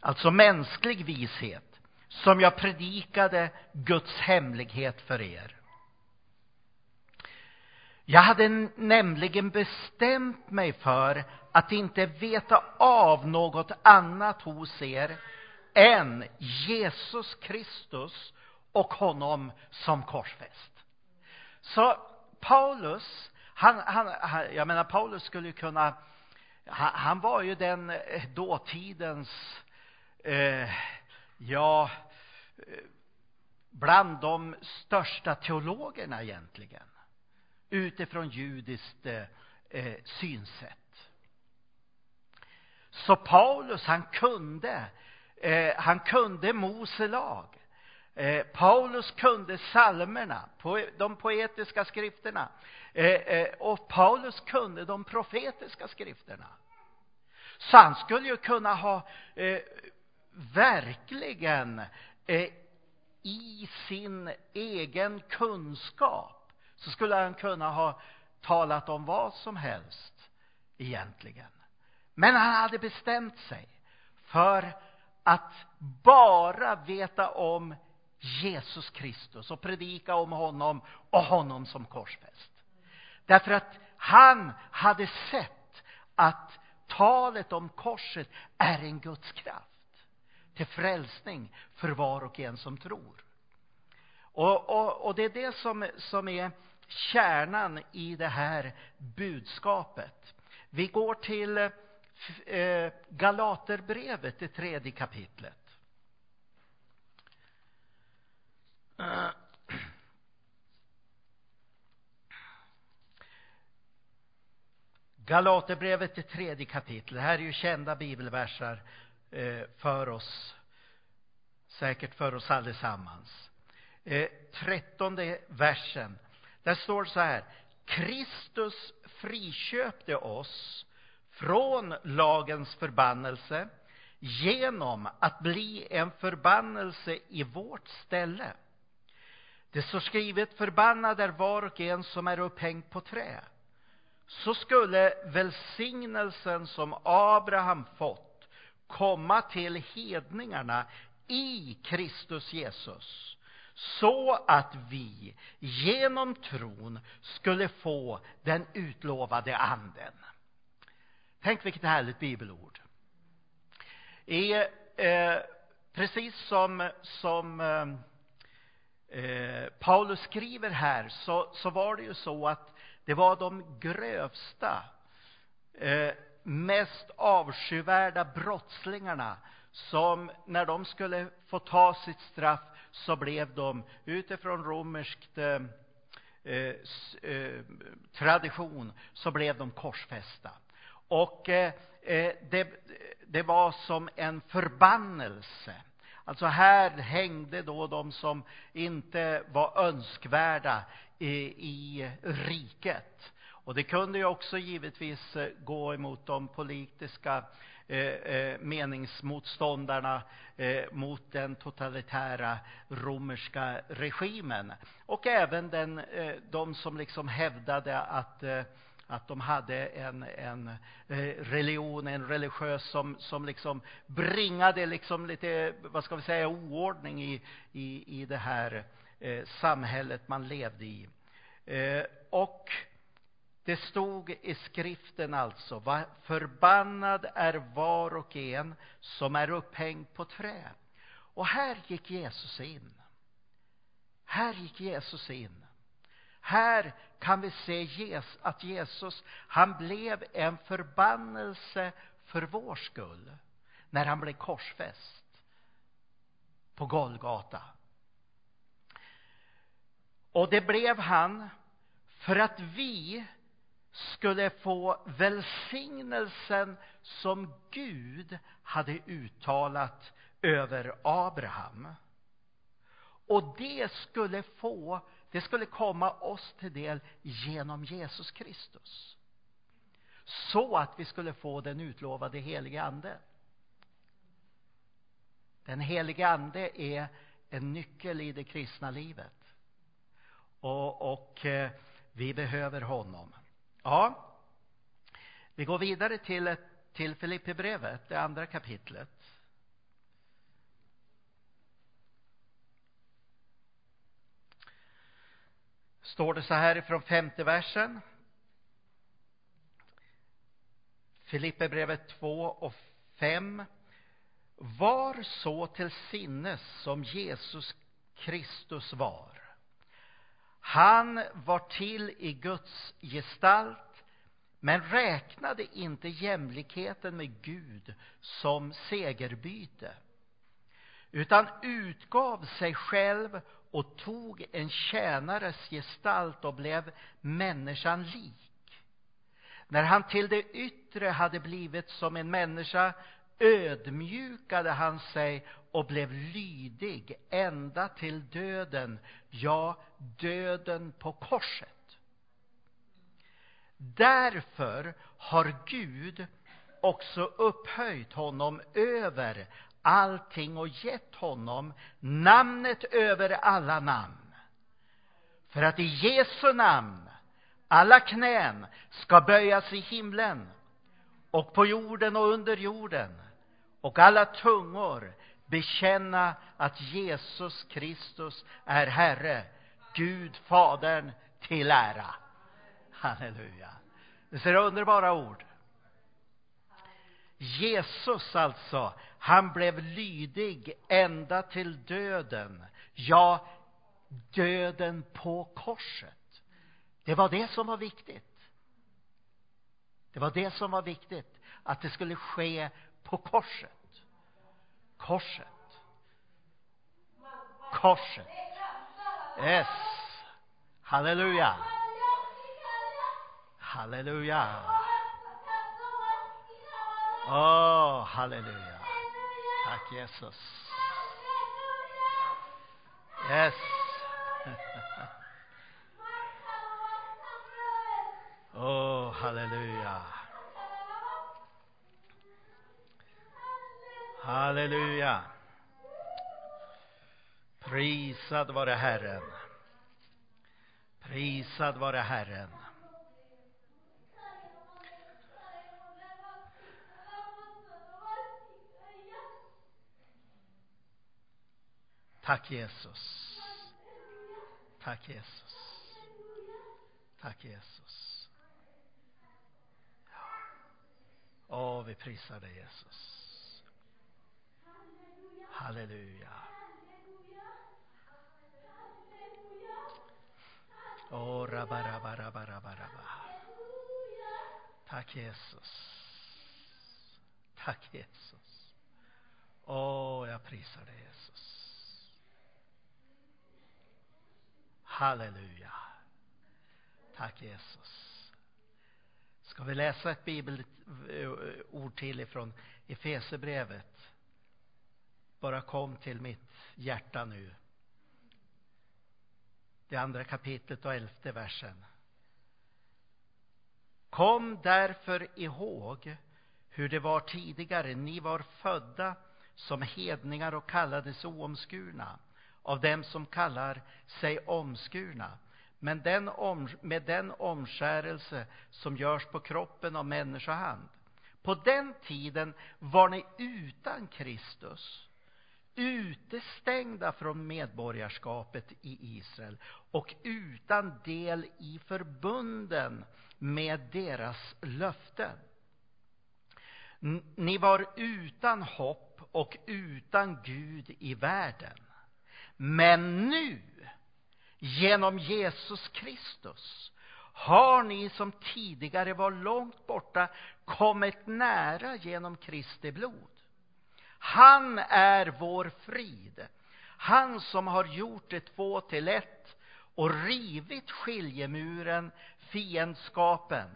alltså 0.00 0.30
mänsklig 0.30 1.04
vishet, 1.04 1.80
som 2.08 2.40
jag 2.40 2.56
predikade 2.56 3.50
Guds 3.72 4.16
hemlighet 4.16 5.00
för 5.00 5.20
er. 5.20 5.56
Jag 8.04 8.20
hade 8.22 8.48
nämligen 8.76 9.50
bestämt 9.50 10.50
mig 10.50 10.72
för 10.72 11.24
att 11.52 11.72
inte 11.72 12.06
veta 12.06 12.64
av 12.78 13.28
något 13.28 13.72
annat 13.82 14.42
hos 14.42 14.82
er 14.82 15.16
än 15.74 16.24
Jesus 16.38 17.34
Kristus 17.34 18.32
och 18.72 18.94
honom 18.94 19.52
som 19.70 20.02
korsfäst. 20.02 20.72
Så 21.60 21.96
Paulus, 22.42 23.30
han, 23.54 23.78
han, 23.78 24.54
jag 24.54 24.66
menar 24.66 24.84
Paulus 24.84 25.22
skulle 25.22 25.48
ju 25.48 25.52
kunna, 25.52 25.94
han, 26.66 26.90
han 26.94 27.20
var 27.20 27.42
ju 27.42 27.54
den 27.54 27.90
eh, 27.90 28.28
dåtidens 28.34 29.58
eh, 30.24 30.70
ja, 31.38 31.90
eh, 32.56 32.84
bland 33.70 34.20
de 34.20 34.56
största 34.62 35.34
teologerna 35.34 36.22
egentligen, 36.22 36.88
utifrån 37.70 38.28
judiskt 38.28 39.06
eh, 39.06 39.24
eh, 39.70 39.96
synsätt. 40.04 41.10
Så 42.90 43.16
Paulus, 43.16 43.84
han 43.84 44.02
kunde, 44.02 44.84
eh, 45.36 45.74
han 45.76 46.00
kunde 46.00 46.52
Mose 46.52 47.08
lag. 47.08 47.61
Eh, 48.14 48.42
Paulus 48.42 49.10
kunde 49.10 49.58
psalmerna, 49.58 50.48
de 50.98 51.16
poetiska 51.16 51.84
skrifterna. 51.84 52.48
Eh, 52.92 53.06
eh, 53.06 53.54
och 53.58 53.88
Paulus 53.88 54.40
kunde 54.40 54.84
de 54.84 55.04
profetiska 55.04 55.88
skrifterna. 55.88 56.46
Så 57.58 57.76
han 57.76 57.94
skulle 57.94 58.28
ju 58.28 58.36
kunna 58.36 58.74
ha 58.74 59.08
eh, 59.34 59.58
verkligen 60.54 61.82
eh, 62.26 62.48
i 63.22 63.68
sin 63.88 64.30
egen 64.52 65.20
kunskap 65.20 66.52
så 66.76 66.90
skulle 66.90 67.14
han 67.14 67.34
kunna 67.34 67.70
ha 67.70 68.00
talat 68.40 68.88
om 68.88 69.04
vad 69.04 69.34
som 69.34 69.56
helst 69.56 70.30
egentligen. 70.78 71.50
Men 72.14 72.34
han 72.34 72.54
hade 72.54 72.78
bestämt 72.78 73.38
sig 73.38 73.68
för 74.24 74.72
att 75.22 75.52
bara 76.02 76.74
veta 76.74 77.30
om 77.30 77.74
Jesus 78.22 78.90
Kristus 78.90 79.50
och 79.50 79.60
predika 79.60 80.14
om 80.14 80.32
honom 80.32 80.80
och 81.10 81.22
honom 81.24 81.66
som 81.66 81.84
korsfäst. 81.84 82.50
Därför 83.26 83.50
att 83.50 83.78
han 83.96 84.52
hade 84.70 85.06
sett 85.30 85.82
att 86.14 86.58
talet 86.86 87.52
om 87.52 87.68
korset 87.68 88.28
är 88.58 88.78
en 88.78 89.00
Guds 89.00 89.32
kraft 89.32 90.04
till 90.54 90.66
frälsning 90.66 91.56
för 91.74 91.88
var 91.88 92.24
och 92.24 92.40
en 92.40 92.56
som 92.56 92.76
tror. 92.76 93.24
Och, 94.20 94.70
och, 94.70 95.06
och 95.06 95.14
det 95.14 95.24
är 95.24 95.28
det 95.28 95.56
som, 95.56 95.86
som 95.96 96.28
är 96.28 96.50
kärnan 96.88 97.80
i 97.92 98.16
det 98.16 98.28
här 98.28 98.72
budskapet. 98.96 100.34
Vi 100.70 100.86
går 100.86 101.14
till 101.14 101.58
eh, 101.58 102.92
Galaterbrevet, 103.08 104.38
det 104.38 104.48
tredje 104.48 104.92
kapitlet. 104.92 105.61
Äh. 109.02 109.30
Galaterbrevet, 115.16 116.14
det 116.14 116.22
tredje 116.22 116.66
kapitlet. 116.66 117.14
Det 117.14 117.20
här 117.20 117.34
är 117.34 117.42
ju 117.42 117.52
kända 117.52 117.96
bibelversar 117.96 118.82
eh, 119.30 119.62
för 119.76 120.08
oss, 120.08 120.54
säkert 121.68 122.14
för 122.14 122.34
oss 122.34 122.50
allesammans. 122.50 123.50
Eh, 124.04 124.28
trettonde 124.52 125.38
versen, 125.48 126.18
där 126.62 126.74
står 126.74 127.04
så 127.04 127.20
här. 127.20 127.44
Kristus 127.84 128.92
friköpte 129.06 130.16
oss 130.16 130.86
från 131.30 131.94
lagens 132.02 132.74
förbannelse 132.74 133.68
genom 134.18 135.08
att 135.18 135.40
bli 135.40 135.86
en 135.90 136.10
förbannelse 136.10 137.18
i 137.28 137.42
vårt 137.42 137.88
ställe. 137.88 138.52
Det 139.72 139.82
står 139.82 140.00
skrivet, 140.00 140.54
förbannad 140.54 141.20
är 141.20 141.28
var 141.28 141.62
och 141.62 141.80
en 141.80 142.04
som 142.04 142.26
är 142.26 142.40
upphängd 142.40 142.90
på 142.90 143.00
trä. 143.00 143.40
Så 144.26 144.54
skulle 144.54 145.14
välsignelsen 145.26 146.66
som 146.66 146.94
Abraham 147.04 147.84
fått 147.96 148.48
komma 148.86 149.42
till 149.42 149.82
hedningarna 149.94 150.86
i 151.26 151.78
Kristus 151.82 152.52
Jesus 152.52 153.36
så 153.74 154.44
att 154.46 154.74
vi 154.90 155.34
genom 155.58 156.34
tron 156.34 157.00
skulle 157.20 157.68
få 157.68 158.20
den 158.42 158.66
utlovade 158.72 159.56
anden. 159.56 160.12
Tänk 161.42 161.66
vilket 161.66 161.82
härligt 161.82 162.18
bibelord. 162.18 162.80
I, 164.26 164.52
eh, 164.96 165.38
precis 165.92 166.34
som, 166.36 166.90
som 167.02 167.60
eh, 167.60 167.86
eh, 169.12 169.68
Paulus 169.78 170.20
skriver 170.20 170.70
här 170.70 171.08
så, 171.08 171.50
så 171.54 171.70
var 171.70 171.96
det 171.96 172.02
ju 172.02 172.14
så 172.14 172.48
att 172.48 172.74
det 173.04 173.14
var 173.14 173.36
de 173.36 173.78
grövsta 173.80 174.82
eh, 175.74 176.10
mest 176.42 177.10
avskyvärda 177.16 178.24
brottslingarna 178.24 179.36
som 179.72 180.30
när 180.46 180.66
de 180.66 180.84
skulle 180.84 181.26
få 181.46 181.58
ta 181.58 181.94
sitt 181.94 182.20
straff 182.20 182.60
så 182.90 183.16
blev 183.16 183.54
de 183.54 183.84
utifrån 184.04 184.64
romerskt 184.64 185.38
eh, 185.38 185.62
eh, 186.44 186.74
eh 187.22 187.60
tradition 188.12 188.92
så 189.12 189.30
blev 189.30 189.58
de 189.58 189.70
korsfästa. 189.70 190.50
Och 191.08 191.48
eh, 191.48 191.72
eh 192.02 192.34
det, 192.50 192.68
det 193.26 193.42
var 193.42 193.72
som 193.72 194.08
en 194.16 194.40
förbannelse. 194.40 195.74
Alltså 196.24 196.46
här 196.46 196.90
hängde 196.90 197.62
då 197.62 197.86
de 197.86 198.12
som 198.12 198.42
inte 198.72 199.42
var 199.52 199.86
önskvärda 199.86 200.82
i, 201.18 201.34
i 201.58 202.10
riket. 202.22 203.32
Och 203.64 203.74
det 203.74 203.82
kunde 203.82 204.18
ju 204.18 204.24
också 204.24 204.58
givetvis 204.58 205.36
eh, 205.36 205.48
gå 205.64 205.94
emot 205.94 206.26
de 206.26 206.48
politiska 206.48 207.44
eh, 207.88 207.98
eh, 207.98 208.58
meningsmotståndarna 208.60 210.22
eh, 210.56 210.84
mot 210.92 211.32
den 211.32 211.54
totalitära 211.54 212.58
romerska 212.88 213.80
regimen. 213.88 214.72
Och 215.06 215.26
även 215.26 215.70
den, 215.70 215.98
eh, 215.98 216.34
de 216.50 216.74
som 216.74 216.96
liksom 216.96 217.28
hävdade 217.28 218.00
att 218.00 218.42
eh, 218.42 218.62
att 219.06 219.28
de 219.28 219.40
hade 219.40 219.86
en, 219.86 220.22
en 220.22 220.68
eh, 221.08 221.16
religion, 221.38 222.06
en 222.06 222.28
religiös 222.28 222.90
som, 222.90 223.16
som 223.18 223.44
liksom 223.44 223.80
bringade 224.06 224.86
liksom 224.86 225.26
lite, 225.26 225.74
vad 225.82 226.04
ska 226.04 226.16
vi 226.16 226.22
säga, 226.22 226.48
oordning 226.48 227.22
i, 227.22 227.42
i, 227.72 228.20
i 228.20 228.26
det 228.26 228.36
här 228.36 228.84
eh, 229.20 229.44
samhället 229.44 230.28
man 230.28 230.48
levde 230.48 230.84
i. 230.84 231.08
Eh, 231.64 232.04
och 232.30 232.70
det 233.64 233.76
stod 233.76 234.30
i 234.30 234.54
skriften 234.54 235.34
alltså, 235.34 236.04
förbannad 236.22 237.26
är 237.34 237.54
var 237.74 238.16
och 238.16 238.36
en 238.36 238.74
som 239.00 239.36
är 239.36 239.50
upphängd 239.50 240.14
på 240.14 240.24
trä. 240.24 240.70
Och 241.34 241.46
här 241.46 241.78
gick 241.86 242.10
Jesus 242.10 242.60
in. 242.60 242.94
Här 244.24 244.54
gick 244.54 244.80
Jesus 244.80 245.30
in. 245.30 245.66
Här 246.44 246.94
kan 247.18 247.40
vi 247.40 247.50
se 247.50 248.22
att 248.42 248.64
Jesus, 248.64 249.24
han 249.28 249.76
blev 249.78 250.24
en 250.32 250.58
förbannelse 250.58 251.92
för 252.24 252.42
vår 252.42 252.74
skull 252.74 253.32
när 253.90 254.06
han 254.06 254.20
blev 254.20 254.32
korsfäst 254.32 255.24
på 256.74 256.86
Golgata. 256.86 257.62
Och 260.32 260.50
det 260.50 260.60
blev 260.60 260.98
han 260.98 261.48
för 262.08 262.36
att 262.36 262.60
vi 262.60 263.24
skulle 263.90 264.50
få 264.50 265.02
välsignelsen 265.04 266.76
som 267.02 267.54
Gud 267.70 268.38
hade 268.62 268.98
uttalat 269.06 270.12
över 270.42 270.94
Abraham. 271.02 271.88
Och 273.26 273.54
det 273.58 273.92
skulle 273.92 274.42
få 274.42 275.00
det 275.32 275.40
skulle 275.40 275.66
komma 275.66 276.10
oss 276.10 276.54
till 276.58 276.72
del 276.72 277.00
genom 277.22 277.84
Jesus 277.84 278.30
Kristus. 278.30 279.16
Så 280.24 280.76
att 280.76 280.94
vi 280.98 281.04
skulle 281.04 281.32
få 281.32 281.60
den 281.60 281.80
utlovade 281.80 282.38
helige 282.38 282.82
Ande. 282.82 283.18
Den 285.64 285.80
helige 285.80 286.28
Ande 286.28 286.80
är 286.80 287.08
en 287.50 287.72
nyckel 287.72 288.20
i 288.20 288.32
det 288.32 288.44
kristna 288.44 288.90
livet. 288.90 289.54
Och, 290.60 291.12
och 291.12 291.46
eh, 291.46 291.70
vi 292.12 292.34
behöver 292.34 292.80
honom. 292.80 293.34
Ja, 293.82 294.28
vi 295.54 295.64
går 295.64 295.78
vidare 295.78 296.18
till, 296.18 296.56
till 296.92 297.14
Filipperbrevet, 297.14 298.08
det 298.08 298.20
andra 298.20 298.46
kapitlet. 298.46 299.21
Står 306.12 306.34
det 306.34 306.42
så 306.42 306.54
här 306.54 306.76
ifrån 306.76 307.02
femte 307.02 307.44
versen. 307.44 308.00
Filipperbrevet 311.24 312.08
2 312.08 312.42
och 312.44 312.74
5. 313.16 313.64
Var 314.56 315.22
så 315.22 315.66
till 315.66 315.90
sinnes 315.90 316.60
som 316.82 317.04
Jesus 317.04 317.74
Kristus 318.14 318.92
var. 318.92 319.40
Han 320.60 321.22
var 321.34 321.58
till 321.58 322.14
i 322.18 322.32
Guds 322.32 322.94
gestalt 323.00 324.04
men 324.60 324.82
räknade 324.82 325.78
inte 325.78 326.08
jämlikheten 326.08 327.16
med 327.16 327.42
Gud 327.42 327.94
som 328.20 328.72
segerbyte 328.72 329.94
utan 331.10 331.48
utgav 331.62 332.44
sig 332.44 332.74
själv 332.74 333.40
och 333.72 333.96
tog 333.96 334.44
en 334.52 334.70
tjänares 334.70 335.56
gestalt 335.70 336.44
och 336.44 336.54
blev 336.54 336.92
människan 337.20 338.02
lik. 338.02 338.82
När 339.68 339.82
han 339.82 340.08
till 340.08 340.28
det 340.28 340.42
yttre 340.42 341.08
hade 341.08 341.40
blivit 341.40 341.88
som 341.90 342.16
en 342.16 342.30
människa 342.30 342.94
ödmjukade 343.38 344.70
han 344.70 345.00
sig 345.00 345.46
och 345.70 345.86
blev 345.86 346.12
lydig 346.12 347.14
ända 347.30 347.88
till 347.88 348.30
döden, 348.30 348.98
ja, 349.30 349.82
döden 349.98 350.92
på 350.98 351.12
korset. 351.12 351.98
Därför 353.76 354.94
har 355.18 355.54
Gud 355.66 356.26
också 356.80 357.24
upphöjt 357.24 358.12
honom 358.12 358.60
över 358.74 359.46
allting 359.82 360.56
och 360.56 360.68
gett 360.68 361.14
honom 361.14 361.72
namnet 362.00 362.84
över 362.84 363.30
alla 363.30 363.80
namn. 363.80 364.34
För 365.48 365.62
att 365.62 365.78
i 365.78 365.84
Jesu 365.84 366.52
namn 366.52 367.08
alla 367.68 368.00
knän 368.00 368.66
ska 368.90 369.20
böjas 369.20 369.72
i 369.72 369.80
himlen 369.80 370.50
och 371.30 371.54
på 371.54 371.66
jorden 371.66 372.16
och 372.16 372.32
under 372.32 372.56
jorden 372.56 373.22
och 373.80 373.98
alla 373.98 374.24
tungor 374.24 375.12
bekänna 375.46 376.34
att 376.56 376.80
Jesus 376.80 377.64
Kristus 377.64 378.44
är 378.64 378.86
Herre, 378.86 379.42
Gud 379.94 380.36
Fadern 380.36 381.12
till 381.40 381.70
ära. 381.70 382.14
Halleluja. 382.92 383.70
Det 384.30 384.46
är 384.46 384.54
underbara 384.54 385.12
ord. 385.12 385.44
Jesus 387.38 388.36
alltså, 388.36 388.92
han 389.22 389.52
blev 389.52 389.78
lydig 389.78 390.72
ända 390.88 391.42
till 391.42 391.84
döden. 391.84 392.66
Ja, 392.94 393.46
döden 394.34 395.04
på 395.12 395.44
korset. 395.44 396.42
Det 397.04 397.14
var 397.14 397.28
det 397.28 397.50
som 397.50 397.66
var 397.66 397.76
viktigt. 397.76 398.50
Det 400.12 400.20
var 400.20 400.30
det 400.30 400.50
som 400.50 400.70
var 400.70 400.82
viktigt, 400.82 401.40
att 401.62 401.80
det 401.80 401.90
skulle 401.90 402.16
ske 402.16 402.70
på 403.02 403.16
korset. 403.16 404.02
Korset. 404.96 405.80
Korset. 407.72 408.28
Yes. 409.44 409.68
Halleluja. 410.82 411.56
Halleluja. 413.58 414.48
Åh, 417.26 417.32
oh, 417.32 418.04
halleluja. 418.04 418.81
Tack 419.72 419.88
Jesus. 419.90 420.36
Yes. 423.30 423.54
Åh, 428.54 428.60
oh, 428.64 429.14
halleluja. 429.16 430.02
Halleluja. 434.22 435.20
Prisad 437.60 438.50
vare 438.50 438.74
Herren. 438.74 439.22
Prisad 441.02 441.78
vare 441.78 442.02
Herren. 442.02 442.61
Tack 452.24 452.48
Jesus. 452.48 453.38
Tack 454.84 454.98
Jesus. 455.06 455.54
Tack 457.20 457.36
Jesus. 457.42 458.28
Åh, 461.48 461.82
vi 461.82 461.94
prisar 461.94 462.40
dig 462.40 462.54
Jesus. 462.54 463.62
Halleluja. 465.50 466.32
Åh, 471.10 471.46
rabba, 471.46 471.82
rabba, 471.82 472.16
rabba, 472.16 472.46
rabba, 472.46 472.70
rabba. 472.70 473.06
Tack 474.88 475.14
Jesus. 475.14 475.70
Tack 477.64 477.78
Jesus. 477.92 478.72
Åh, 479.66 479.76
oh, 479.76 480.28
jag 480.28 480.44
prisar 480.44 480.84
dig 480.84 480.98
Jesus. 480.98 481.61
Halleluja. 484.92 485.72
Tack 487.16 487.42
Jesus. 487.42 488.32
Ska 489.42 489.64
vi 489.64 489.74
läsa 489.74 490.10
ett 490.10 490.24
bibelord 490.24 491.96
till 491.96 492.20
ifrån 492.20 492.52
Efesebrevet? 492.86 494.12
Bara 495.40 495.60
kom 495.60 495.96
till 495.96 496.20
mitt 496.20 496.52
hjärta 496.74 497.24
nu. 497.24 497.54
Det 499.88 499.96
andra 499.96 500.24
kapitlet 500.24 500.84
och 500.84 500.94
elfte 500.94 501.32
versen. 501.32 501.84
Kom 504.10 504.58
därför 504.62 505.38
ihåg 505.38 506.16
hur 506.68 506.88
det 506.88 506.98
var 506.98 507.20
tidigare. 507.20 507.94
Ni 507.94 508.20
var 508.20 508.38
födda 508.38 509.16
som 509.54 509.82
hedningar 509.82 510.54
och 510.54 510.68
kallades 510.68 511.24
oomskurna 511.24 512.18
av 512.62 512.80
dem 512.80 513.04
som 513.04 513.26
kallar 513.26 513.82
sig 514.06 514.38
omskurna. 514.38 515.38
Men 515.78 516.02
den 516.02 516.28
om, 516.28 516.68
med 516.80 517.02
den 517.02 517.32
omskärelse 517.38 518.46
som 518.70 518.96
görs 518.96 519.26
på 519.26 519.40
kroppen 519.40 519.96
av 519.96 520.06
människohand. 520.06 520.88
På 521.42 521.54
den 521.54 521.94
tiden 522.02 522.54
var 522.78 523.08
ni 523.08 523.24
utan 523.38 524.06
Kristus, 524.06 525.08
utestängda 525.74 527.12
från 527.12 527.46
medborgarskapet 527.46 528.72
i 528.80 529.16
Israel 529.16 529.56
och 529.90 530.14
utan 530.22 531.00
del 531.04 531.46
i 531.58 531.80
förbunden 531.86 533.04
med 533.38 533.80
deras 533.92 534.54
löften. 534.60 535.38
Ni 537.36 537.58
var 537.58 537.86
utan 537.96 538.62
hopp 538.62 539.20
och 539.32 539.56
utan 539.66 540.38
Gud 540.44 540.96
i 540.98 541.14
världen. 541.14 541.76
Men 542.64 543.28
nu, 543.28 543.62
genom 544.58 545.18
Jesus 545.18 545.88
Kristus, 545.88 546.92
har 547.32 547.82
ni 547.82 548.10
som 548.10 548.32
tidigare 548.32 549.14
var 549.14 549.30
långt 549.30 549.86
borta 549.86 550.28
kommit 550.64 551.26
nära 551.26 551.96
genom 551.96 552.36
Kristi 552.36 552.92
blod. 552.92 553.30
Han 554.18 554.78
är 554.88 555.26
vår 555.40 555.70
frid, 555.78 556.46
han 556.96 557.40
som 557.40 557.66
har 557.66 557.84
gjort 557.84 558.30
det 558.30 558.40
två 558.40 558.80
till 558.80 559.08
ett 559.08 559.56
och 559.94 560.24
rivit 560.24 560.90
skiljemuren, 560.90 562.12
fiendskapen, 562.38 563.70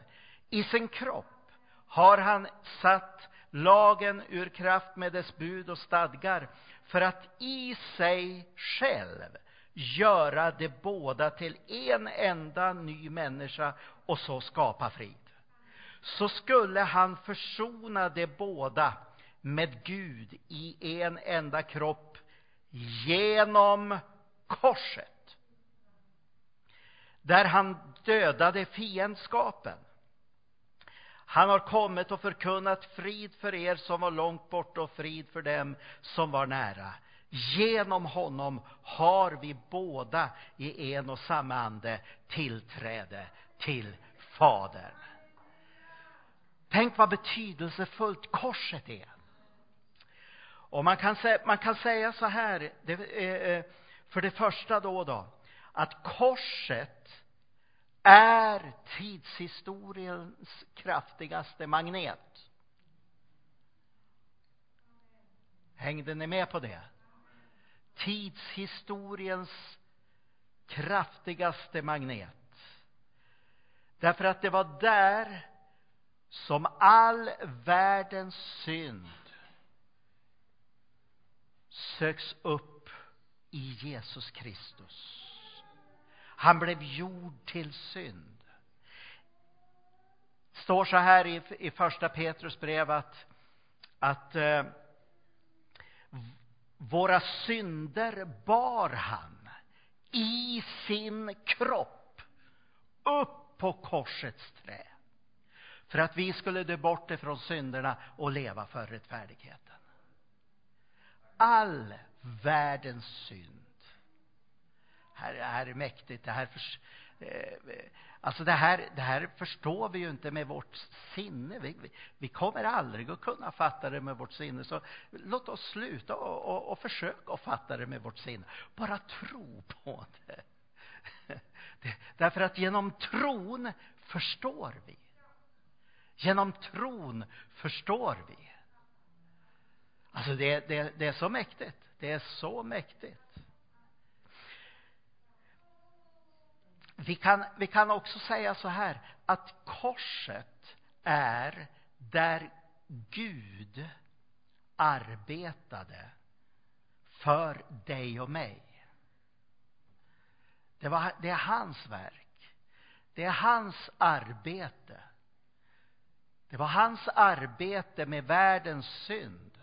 i 0.51 0.65
sin 0.65 0.89
kropp 0.89 1.51
har 1.87 2.19
han 2.19 2.49
satt 2.83 3.29
lagen 3.51 4.23
ur 4.29 4.49
kraft 4.49 4.97
med 4.97 5.13
dess 5.13 5.37
bud 5.37 5.71
och 5.71 5.79
stadgar 5.79 6.49
för 6.87 7.01
att 7.01 7.29
i 7.39 7.75
sig 7.97 8.49
själv 8.57 9.37
göra 9.73 10.51
de 10.51 10.69
båda 10.83 11.31
till 11.31 11.57
en 11.67 12.09
enda 12.09 12.73
ny 12.73 13.11
människa 13.11 13.75
och 14.07 14.19
så 14.19 14.41
skapa 14.41 14.91
frid. 14.91 15.15
Så 16.01 16.29
skulle 16.29 16.81
han 16.81 17.17
försona 17.17 18.09
de 18.09 18.27
båda 18.27 18.93
med 19.41 19.85
Gud 19.85 20.35
i 20.49 21.01
en 21.01 21.19
enda 21.19 21.63
kropp 21.63 22.19
genom 23.07 23.99
korset. 24.47 25.37
Där 27.23 27.45
han 27.45 27.77
dödade 28.05 28.65
fiendskapen. 28.65 29.79
Han 31.27 31.49
har 31.49 31.59
kommit 31.59 32.11
och 32.11 32.21
förkunnat 32.21 32.85
frid 32.85 33.35
för 33.35 33.55
er 33.55 33.77
som 33.77 34.01
var 34.01 34.11
långt 34.11 34.51
borta 34.51 34.83
och 34.83 34.91
frid 34.91 35.29
för 35.33 35.43
dem 35.43 35.77
som 36.01 36.31
var 36.31 36.47
nära. 36.47 36.93
Genom 37.29 38.05
honom 38.05 38.63
har 38.83 39.31
vi 39.31 39.57
båda 39.71 40.31
i 40.57 40.95
en 40.95 41.11
och 41.11 41.19
samma 41.19 41.55
ande 41.55 42.01
tillträde 42.29 43.27
till 43.59 43.97
Fadern. 44.19 44.93
Tänk 46.69 46.99
vad 46.99 47.09
betydelsefullt 47.09 48.33
korset 48.33 48.89
är. 48.89 49.09
Och 50.69 50.85
man 50.85 50.97
kan, 50.97 51.17
säga, 51.17 51.39
man 51.47 51.59
kan 51.59 51.75
säga 51.75 52.13
så 52.13 52.27
här, 52.27 52.73
det, 52.83 52.93
eh, 52.93 53.51
eh, 53.51 53.65
för 54.09 54.21
det 54.21 54.31
första 54.31 54.81
då, 54.81 55.05
då, 55.05 55.29
att 55.73 56.03
korset 56.03 57.26
är 58.09 58.73
tidshistoriens 58.99 60.65
kraftigaste 60.75 61.67
magnet. 61.67 62.51
Hängde 65.75 66.15
ni 66.15 66.27
med 66.27 66.51
på 66.51 66.61
det? 66.61 66.81
Tidshistoriens 67.95 69.79
kraftigaste 70.67 71.83
magnet. 71.83 72.31
Därför 73.99 74.25
att 74.25 74.43
det 74.43 74.51
var 74.51 74.81
där 74.81 75.47
som 76.29 76.67
all 76.79 77.31
världens 77.65 78.35
synd 78.35 79.09
söks 81.69 82.37
upp 82.43 82.91
i 83.51 83.71
Jesus 83.71 84.31
Kristus. 84.31 85.26
Han 86.37 86.59
blev 86.59 86.83
gjord 86.83 87.47
till 87.47 87.73
synd. 87.73 88.37
Det 90.53 90.61
står 90.61 90.85
så 90.85 90.97
här 90.97 91.27
i, 91.27 91.43
i 91.59 91.71
första 91.71 92.09
Petrus 92.09 92.61
brev 92.61 92.91
att, 92.91 93.27
att 93.99 94.37
eh, 94.37 94.65
våra 96.77 97.21
synder 97.21 98.25
bar 98.45 98.91
han 98.91 99.49
i 100.11 100.65
sin 100.87 101.35
kropp 101.45 102.23
upp 103.03 103.59
på 103.59 103.73
korsets 103.73 104.53
trä 104.63 104.87
för 105.89 105.99
att 105.99 106.17
vi 106.17 106.33
skulle 106.33 106.65
dö 106.65 106.77
bort 106.77 107.11
ifrån 107.11 107.39
synderna 107.39 107.97
och 108.17 108.31
leva 108.31 108.67
för 108.67 108.87
rättfärdigheten. 108.87 109.77
All 111.37 111.95
världens 112.21 113.05
synd 113.05 113.66
här, 115.17 115.35
här 115.35 115.67
är 115.67 115.75
mäktigt, 115.75 116.25
det 116.25 116.31
här, 116.31 116.47
för, 116.47 116.61
eh, 117.27 117.85
alltså 118.21 118.45
det 118.45 118.53
här, 118.53 118.89
det 118.97 119.03
här 119.03 119.31
förstår 119.37 119.89
vi 119.89 119.99
ju 119.99 120.11
inte 120.11 120.31
med 120.31 120.47
vårt 120.47 120.77
sinne. 121.15 121.59
Vi, 121.59 121.77
vi, 121.83 121.91
vi, 122.19 122.29
kommer 122.29 122.65
aldrig 122.65 123.11
att 123.11 123.21
kunna 123.21 123.53
fatta 123.53 123.91
det 123.91 124.01
med 124.01 124.19
vårt 124.19 124.33
sinne. 124.33 124.65
Så 124.65 124.81
låt 125.11 125.49
oss 125.49 125.71
sluta 125.71 126.17
och, 126.17 126.57
och, 126.57 126.73
och 126.73 126.79
försöka 126.79 127.33
att 127.33 127.41
fatta 127.41 127.77
det 127.77 127.87
med 127.87 128.03
vårt 128.03 128.19
sinne. 128.19 128.45
Bara 128.75 128.99
tro 128.99 129.63
på 129.85 130.07
det. 130.27 130.43
det. 131.83 131.97
Därför 132.17 132.41
att 132.41 132.59
genom 132.59 132.91
tron 132.91 133.73
förstår 134.01 134.75
vi. 134.87 134.99
Genom 136.17 136.53
tron 136.53 137.25
förstår 137.55 138.19
vi. 138.29 138.53
Alltså 140.13 140.35
det, 140.35 140.69
det, 140.69 140.93
det 140.99 141.07
är 141.07 141.13
så 141.13 141.29
mäktigt. 141.29 141.77
Det 141.99 142.13
är 142.13 142.19
så 142.19 142.63
mäktigt. 142.63 143.21
Vi 147.07 147.15
kan, 147.15 147.45
vi 147.57 147.67
kan 147.67 147.91
också 147.91 148.19
säga 148.19 148.55
så 148.55 148.69
här 148.69 149.01
att 149.27 149.55
korset 149.65 150.77
är 151.05 151.67
där 151.99 152.51
Gud 153.11 153.89
arbetade 154.77 156.11
för 157.11 157.65
dig 157.87 158.21
och 158.21 158.31
mig. 158.31 158.63
Det, 160.79 160.89
var, 160.89 161.13
det 161.23 161.29
är 161.29 161.35
hans 161.35 161.87
verk. 161.87 162.55
Det 163.15 163.25
är 163.25 163.31
hans 163.31 163.91
arbete. 163.99 165.01
Det 166.49 166.57
var 166.57 166.67
hans 166.67 167.09
arbete 167.09 168.07
med 168.07 168.25
världens 168.25 168.87
synd 168.87 169.59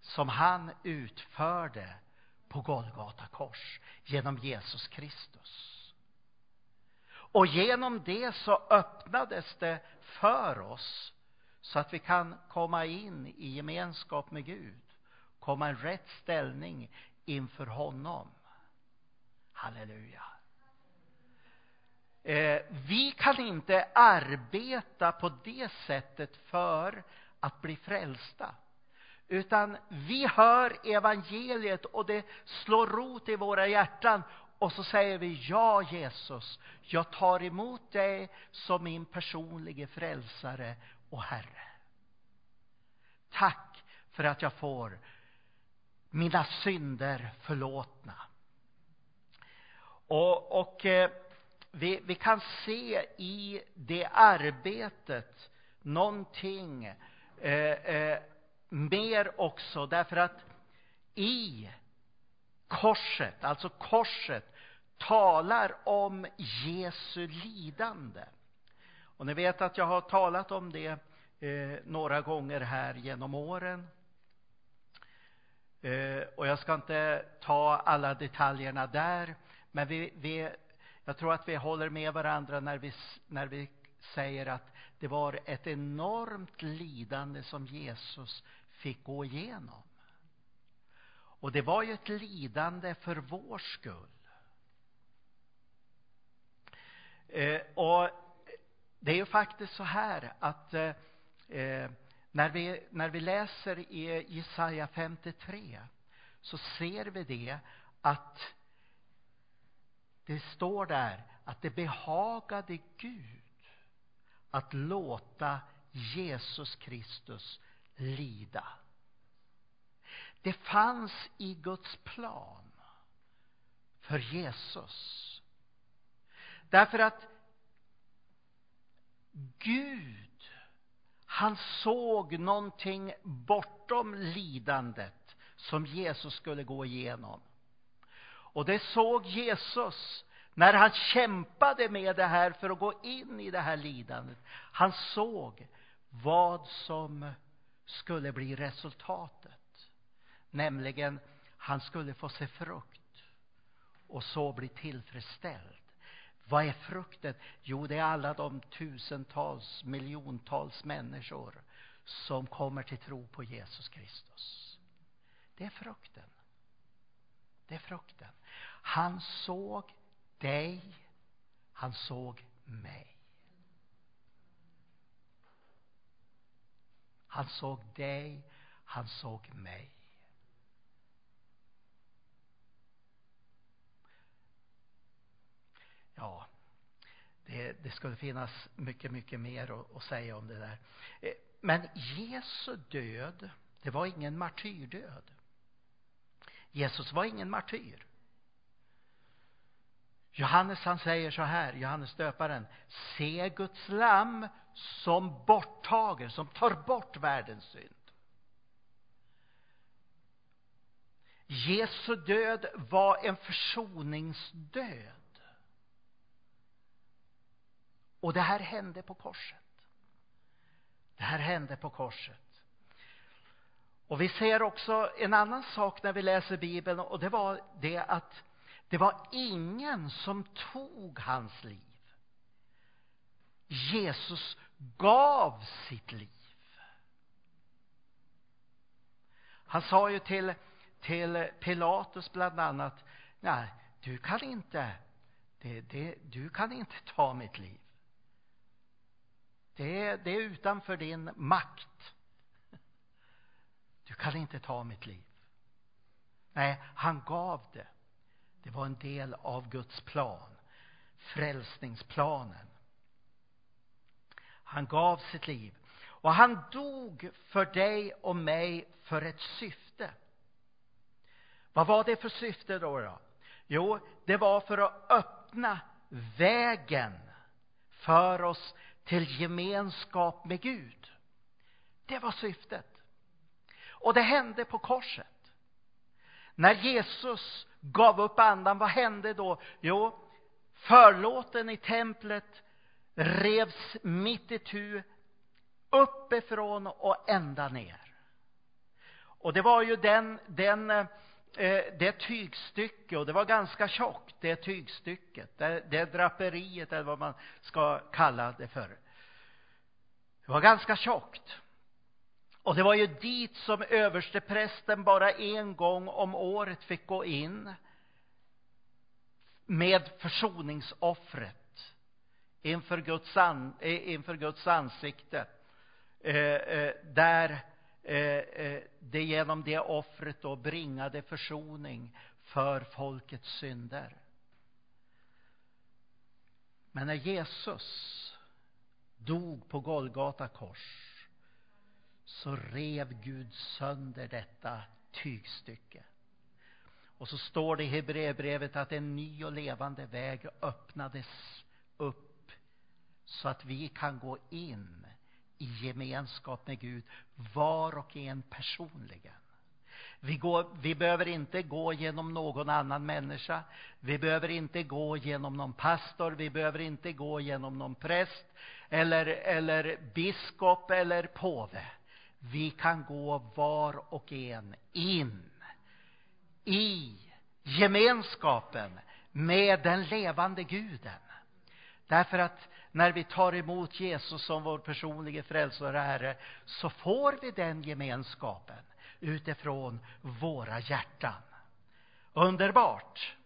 som 0.00 0.28
han 0.28 0.70
utförde 0.82 1.94
på 2.48 2.60
Golgata 2.60 3.26
kors 3.26 3.80
genom 4.04 4.38
Jesus 4.38 4.88
Kristus. 4.88 5.83
Och 7.34 7.46
genom 7.46 8.02
det 8.04 8.34
så 8.34 8.62
öppnades 8.70 9.56
det 9.58 9.80
för 10.00 10.60
oss 10.60 11.12
så 11.60 11.78
att 11.78 11.92
vi 11.92 11.98
kan 11.98 12.34
komma 12.48 12.84
in 12.84 13.26
i 13.26 13.48
gemenskap 13.48 14.30
med 14.30 14.44
Gud, 14.44 14.80
komma 15.40 15.70
i 15.70 15.74
rätt 15.74 16.08
ställning 16.08 16.90
inför 17.24 17.66
honom. 17.66 18.28
Halleluja. 19.52 20.22
Eh, 22.22 22.62
vi 22.70 23.14
kan 23.16 23.40
inte 23.40 23.88
arbeta 23.94 25.12
på 25.12 25.32
det 25.44 25.72
sättet 25.86 26.36
för 26.36 27.04
att 27.40 27.62
bli 27.62 27.76
frälsta. 27.76 28.54
Utan 29.28 29.76
vi 29.88 30.26
hör 30.26 30.76
evangeliet 30.84 31.84
och 31.84 32.06
det 32.06 32.26
slår 32.44 32.86
rot 32.86 33.28
i 33.28 33.36
våra 33.36 33.66
hjärtan 33.66 34.22
och 34.64 34.72
så 34.72 34.84
säger 34.84 35.18
vi, 35.18 35.46
ja 35.48 35.82
Jesus, 35.82 36.58
jag 36.82 37.10
tar 37.10 37.42
emot 37.42 37.92
dig 37.92 38.28
som 38.50 38.84
min 38.84 39.04
personliga 39.04 39.86
frälsare 39.86 40.76
och 41.10 41.22
Herre. 41.22 41.68
Tack 43.30 43.84
för 44.12 44.24
att 44.24 44.42
jag 44.42 44.52
får 44.52 44.98
mina 46.10 46.44
synder 46.44 47.30
förlåtna. 47.40 48.14
Och, 50.06 50.60
och 50.60 50.86
eh, 50.86 51.10
vi, 51.70 52.00
vi 52.04 52.14
kan 52.14 52.40
se 52.64 53.06
i 53.16 53.62
det 53.74 54.06
arbetet 54.12 55.50
någonting 55.82 56.84
eh, 57.40 57.72
eh, 57.72 58.18
mer 58.68 59.40
också, 59.40 59.86
därför 59.86 60.16
att 60.16 60.44
i 61.14 61.70
korset, 62.68 63.44
alltså 63.44 63.68
korset, 63.68 64.53
talar 65.08 65.76
om 65.84 66.26
Jesu 66.36 67.26
lidande. 67.26 68.24
Och 69.16 69.26
ni 69.26 69.34
vet 69.34 69.62
att 69.62 69.78
jag 69.78 69.86
har 69.86 70.00
talat 70.00 70.52
om 70.52 70.72
det 70.72 70.86
eh, 71.40 71.78
några 71.84 72.20
gånger 72.20 72.60
här 72.60 72.94
genom 72.94 73.34
åren. 73.34 73.88
Eh, 75.82 76.22
och 76.36 76.46
jag 76.46 76.58
ska 76.58 76.74
inte 76.74 77.26
ta 77.40 77.76
alla 77.76 78.14
detaljerna 78.14 78.86
där, 78.86 79.34
men 79.72 79.88
vi, 79.88 80.12
vi, 80.16 80.50
jag 81.04 81.16
tror 81.16 81.32
att 81.32 81.48
vi 81.48 81.56
håller 81.56 81.90
med 81.90 82.12
varandra 82.12 82.60
när 82.60 82.78
vi, 82.78 82.92
när 83.26 83.46
vi 83.46 83.68
säger 84.00 84.46
att 84.46 84.72
det 84.98 85.08
var 85.08 85.40
ett 85.44 85.66
enormt 85.66 86.62
lidande 86.62 87.42
som 87.42 87.66
Jesus 87.66 88.44
fick 88.70 89.04
gå 89.04 89.24
igenom. 89.24 89.82
Och 91.16 91.52
det 91.52 91.62
var 91.62 91.82
ju 91.82 91.92
ett 91.92 92.08
lidande 92.08 92.94
för 92.94 93.16
vår 93.16 93.58
skull. 93.58 94.13
Eh, 97.34 97.60
och 97.74 98.10
det 98.98 99.12
är 99.12 99.16
ju 99.16 99.26
faktiskt 99.26 99.74
så 99.74 99.82
här 99.82 100.32
att 100.38 100.74
eh, 100.74 100.94
eh 101.48 101.90
när, 102.30 102.50
vi, 102.50 102.86
när 102.90 103.08
vi 103.08 103.20
läser 103.20 103.78
i 103.78 104.26
Jesaja 104.28 104.86
53 104.86 105.80
så 106.40 106.58
ser 106.58 107.06
vi 107.06 107.24
det 107.24 107.58
att 108.00 108.40
det 110.24 110.40
står 110.40 110.86
där 110.86 111.22
att 111.44 111.62
det 111.62 111.70
behagade 111.70 112.78
Gud 112.96 113.42
att 114.50 114.74
låta 114.74 115.60
Jesus 115.90 116.76
Kristus 116.76 117.60
lida. 117.96 118.68
Det 120.42 120.52
fanns 120.52 121.12
i 121.38 121.54
Guds 121.54 121.96
plan 121.96 122.72
för 124.00 124.18
Jesus. 124.18 125.33
Därför 126.70 126.98
att 126.98 127.26
Gud, 129.58 130.50
han 131.26 131.56
såg 131.56 132.38
någonting 132.38 133.12
bortom 133.22 134.14
lidandet 134.14 135.36
som 135.56 135.86
Jesus 135.86 136.34
skulle 136.34 136.64
gå 136.64 136.84
igenom. 136.84 137.40
Och 138.26 138.64
det 138.64 138.82
såg 138.82 139.26
Jesus 139.26 140.24
när 140.54 140.74
han 140.74 140.90
kämpade 140.90 141.88
med 141.88 142.16
det 142.16 142.26
här 142.26 142.50
för 142.50 142.70
att 142.70 142.78
gå 142.78 143.00
in 143.02 143.40
i 143.40 143.50
det 143.50 143.60
här 143.60 143.76
lidandet. 143.76 144.38
Han 144.72 144.92
såg 144.92 145.66
vad 146.08 146.68
som 146.68 147.32
skulle 147.86 148.32
bli 148.32 148.56
resultatet. 148.56 149.90
Nämligen, 150.50 151.20
han 151.56 151.80
skulle 151.80 152.14
få 152.14 152.28
se 152.28 152.46
frukt 152.46 153.22
och 154.08 154.24
så 154.24 154.52
bli 154.52 154.68
tillfredsställd. 154.68 155.83
Vad 156.44 156.64
är 156.64 156.72
frukten? 156.72 157.34
Jo, 157.62 157.86
det 157.86 157.98
är 157.98 158.02
alla 158.02 158.34
de 158.34 158.60
tusentals, 158.60 159.84
miljontals 159.84 160.84
människor 160.84 161.62
som 162.04 162.46
kommer 162.46 162.82
till 162.82 162.98
tro 162.98 163.26
på 163.26 163.42
Jesus 163.42 163.88
Kristus. 163.88 164.78
Det 165.56 165.64
är 165.64 165.70
frukten. 165.70 166.30
Det 167.66 167.74
är 167.74 167.78
frukten. 167.78 168.30
Han 168.82 169.20
såg 169.20 169.92
dig, 170.38 170.94
han 171.72 171.92
såg 171.92 172.44
mig. 172.64 173.16
Han 177.26 177.48
såg 177.48 177.80
dig, 177.94 178.42
han 178.84 179.08
såg 179.08 179.54
mig. 179.54 179.93
Ja, 186.14 186.46
det, 187.46 187.72
det 187.72 187.90
skulle 187.90 188.16
finnas 188.16 188.68
mycket, 188.76 189.10
mycket 189.10 189.40
mer 189.40 189.80
att, 189.80 189.96
att 189.96 190.02
säga 190.02 190.36
om 190.36 190.46
det 190.46 190.58
där. 190.58 190.78
Eh, 191.20 191.32
men 191.60 191.88
Jesu 191.94 192.76
död, 192.76 193.50
det 193.82 193.90
var 193.90 194.06
ingen 194.06 194.38
martyrdöd. 194.38 195.30
Jesus 196.70 197.12
var 197.12 197.24
ingen 197.24 197.50
martyr. 197.50 198.06
Johannes 200.32 200.78
han 200.78 200.98
säger 200.98 201.30
så 201.30 201.42
här, 201.42 201.72
Johannes 201.72 202.14
döparen, 202.14 202.66
se 202.88 203.48
Guds 203.48 203.88
lam 203.88 204.48
som 204.74 205.44
borttager, 205.46 206.28
som 206.28 206.46
tar 206.46 206.82
bort 206.86 207.16
världens 207.16 207.64
synd. 207.64 207.94
Jesu 211.46 212.16
död 212.16 212.66
var 212.74 213.26
en 213.26 213.36
försoningsdöd. 213.36 215.23
Och 218.24 218.32
det 218.32 218.40
här 218.40 218.58
hände 218.58 219.02
på 219.02 219.14
korset. 219.14 219.58
Det 221.16 221.24
här 221.24 221.38
hände 221.38 221.76
på 221.76 221.90
korset. 221.90 222.62
Och 224.06 224.20
vi 224.20 224.28
ser 224.28 224.62
också 224.62 225.10
en 225.18 225.34
annan 225.34 225.62
sak 225.62 226.02
när 226.02 226.12
vi 226.12 226.22
läser 226.22 226.56
Bibeln 226.56 227.00
och 227.00 227.20
det 227.20 227.28
var 227.28 227.60
det 227.80 227.98
att 227.98 228.44
det 228.88 228.98
var 228.98 229.28
ingen 229.32 230.10
som 230.10 230.44
tog 230.72 231.18
hans 231.18 231.64
liv. 231.64 231.80
Jesus 233.66 234.56
gav 234.96 235.64
sitt 235.88 236.12
liv. 236.12 236.56
Han 239.66 239.82
sa 239.82 240.10
ju 240.10 240.18
till, 240.18 240.54
till 241.00 241.48
Pilatus 241.60 242.32
bland 242.32 242.60
annat, 242.60 243.04
nej, 243.40 243.68
du 244.00 244.18
kan 244.18 244.42
inte, 244.42 244.92
det, 245.58 245.80
det, 245.80 246.14
du 246.22 246.48
kan 246.48 246.72
inte 246.72 246.96
ta 247.14 247.34
mitt 247.34 247.58
liv. 247.58 247.80
Det, 249.76 250.16
det 250.16 250.30
är 250.30 250.40
utanför 250.40 250.96
din 250.96 251.30
makt. 251.36 252.14
Du 254.04 254.14
kan 254.14 254.36
inte 254.36 254.60
ta 254.60 254.84
mitt 254.84 255.06
liv. 255.06 255.24
Nej, 256.52 256.82
han 256.94 257.22
gav 257.26 257.66
det. 257.72 257.86
Det 258.62 258.70
var 258.70 258.86
en 258.86 258.98
del 258.98 259.34
av 259.34 259.68
Guds 259.68 260.00
plan, 260.00 260.56
frälsningsplanen. 261.18 262.66
Han 264.64 264.86
gav 264.86 265.16
sitt 265.16 265.46
liv. 265.46 265.74
Och 266.04 266.34
han 266.34 266.64
dog 266.72 267.30
för 267.34 267.64
dig 267.64 268.12
och 268.12 268.36
mig 268.36 268.88
för 269.02 269.22
ett 269.22 269.40
syfte. 269.40 270.10
Vad 271.72 271.86
var 271.86 272.04
det 272.04 272.20
för 272.20 272.28
syfte 272.28 272.78
då? 272.78 273.00
då? 273.00 273.18
Jo, 273.66 273.98
det 274.24 274.36
var 274.36 274.60
för 274.60 274.78
att 274.78 275.10
öppna 275.10 275.80
vägen 276.36 277.12
för 277.90 278.42
oss 278.42 278.74
till 279.04 279.40
gemenskap 279.40 280.44
med 280.44 280.60
Gud. 280.60 281.12
Det 282.06 282.18
var 282.18 282.30
syftet. 282.30 282.86
Och 283.88 284.14
det 284.14 284.20
hände 284.20 284.64
på 284.64 284.78
korset. 284.78 285.26
När 286.54 286.74
Jesus 286.74 287.66
gav 287.80 288.20
upp 288.20 288.38
andan, 288.38 288.78
vad 288.78 288.88
hände 288.88 289.34
då? 289.34 289.60
Jo, 289.80 290.18
förlåten 290.74 291.70
i 291.70 291.76
templet 291.76 292.62
revs 293.14 293.96
mitt 294.02 294.52
i 294.52 294.58
tu 294.58 295.02
uppifrån 295.90 296.86
och 296.86 297.30
ända 297.30 297.68
ner. 297.68 298.00
Och 299.16 299.52
det 299.52 299.62
var 299.62 299.82
ju 299.82 299.96
den, 299.96 300.40
den, 300.46 300.90
eh, 300.90 301.06
Eh, 301.56 301.84
det 301.98 302.12
tygstycke, 302.12 303.16
och 303.16 303.26
det 303.26 303.32
var 303.32 303.44
ganska 303.44 303.88
tjockt, 303.88 304.34
det 304.40 304.56
tygstycket, 304.56 305.58
det, 305.58 305.84
det 305.90 306.04
draperiet 306.04 306.92
eller 306.92 307.02
vad 307.02 307.18
man 307.18 307.34
ska 307.60 307.98
kalla 307.98 308.52
det 308.58 308.68
för. 308.68 308.88
Det 310.46 310.52
var 310.52 310.60
ganska 310.60 310.96
tjockt. 310.96 311.60
Och 312.62 312.74
det 312.74 312.82
var 312.82 312.94
ju 312.94 313.06
dit 313.06 313.56
som 313.56 313.82
översteprästen 313.82 315.04
bara 315.04 315.30
en 315.30 315.76
gång 315.76 316.08
om 316.08 316.34
året 316.34 316.84
fick 316.84 317.06
gå 317.06 317.24
in 317.24 317.74
med 319.66 320.10
försoningsoffret 320.18 321.94
inför 322.62 322.98
Guds, 322.98 323.36
an, 323.36 323.74
eh, 323.80 324.08
inför 324.08 324.34
Guds 324.34 324.66
ansikte. 324.66 325.46
Eh, 326.20 326.36
eh, 326.36 326.94
där 327.04 327.58
Eh, 328.04 328.16
eh, 328.16 328.82
det 329.00 329.22
genom 329.22 329.64
det 329.64 329.78
offret 329.78 330.42
då 330.42 330.56
bringade 330.56 331.22
försoning 331.22 332.16
för 332.42 332.80
folkets 332.80 333.48
synder. 333.58 334.16
Men 336.92 337.06
när 337.06 337.14
Jesus 337.14 338.36
dog 339.16 339.68
på 339.68 339.80
Golgata 339.80 340.48
kors 340.48 341.10
så 342.24 342.56
rev 342.56 343.20
Gud 343.22 343.54
sönder 343.54 344.28
detta 344.28 344.82
tygstycke. 345.10 346.04
Och 347.18 347.28
så 347.28 347.38
står 347.38 347.76
det 347.76 347.84
i 347.84 347.88
Hebreerbrevet 347.88 348.76
att 348.76 348.92
en 348.92 349.16
ny 349.16 349.44
och 349.44 349.52
levande 349.52 350.06
väg 350.06 350.46
öppnades 350.60 351.64
upp 351.96 352.50
så 353.24 353.48
att 353.48 353.64
vi 353.64 353.88
kan 353.88 354.18
gå 354.18 354.38
in 354.50 355.06
i 355.58 355.64
gemenskap 355.64 356.66
med 356.66 356.80
Gud, 356.80 357.02
var 357.54 357.98
och 357.98 358.16
en 358.16 358.42
personligen. 358.42 359.34
Vi, 360.20 360.36
går, 360.36 360.66
vi 360.80 360.94
behöver 360.94 361.28
inte 361.28 361.62
gå 361.62 361.92
genom 361.92 362.34
någon 362.34 362.68
annan 362.68 363.06
människa. 363.06 363.62
Vi 364.00 364.18
behöver 364.18 364.48
inte 364.48 364.82
gå 364.82 365.16
genom 365.16 365.56
någon 365.56 365.72
pastor. 365.72 366.30
Vi 366.30 366.50
behöver 366.50 366.78
inte 366.78 367.12
gå 367.12 367.40
genom 367.40 367.78
någon 367.78 367.94
präst 367.94 368.44
eller, 368.88 369.26
eller 369.26 369.98
biskop 370.14 370.90
eller 370.90 371.26
påve. 371.26 371.86
Vi 372.38 372.70
kan 372.70 373.04
gå 373.04 373.38
var 373.38 374.14
och 374.14 374.32
en 374.32 374.74
in 374.92 375.50
i 376.64 377.16
gemenskapen 377.62 379.00
med 379.32 379.82
den 379.82 380.04
levande 380.04 380.62
guden. 380.62 381.20
Därför 382.06 382.38
att 382.38 382.68
när 382.94 383.12
vi 383.12 383.24
tar 383.24 383.54
emot 383.54 384.00
Jesus 384.00 384.42
som 384.42 384.62
vår 384.62 384.78
personliga 384.78 385.42
frälsare 385.42 385.98
och 385.98 386.04
Herre 386.04 386.36
så 386.64 386.90
får 386.90 387.38
vi 387.42 387.50
den 387.50 387.82
gemenskapen 387.82 388.84
utifrån 389.20 390.00
våra 390.20 390.80
hjärtan. 390.80 391.42
Underbart! 392.32 393.36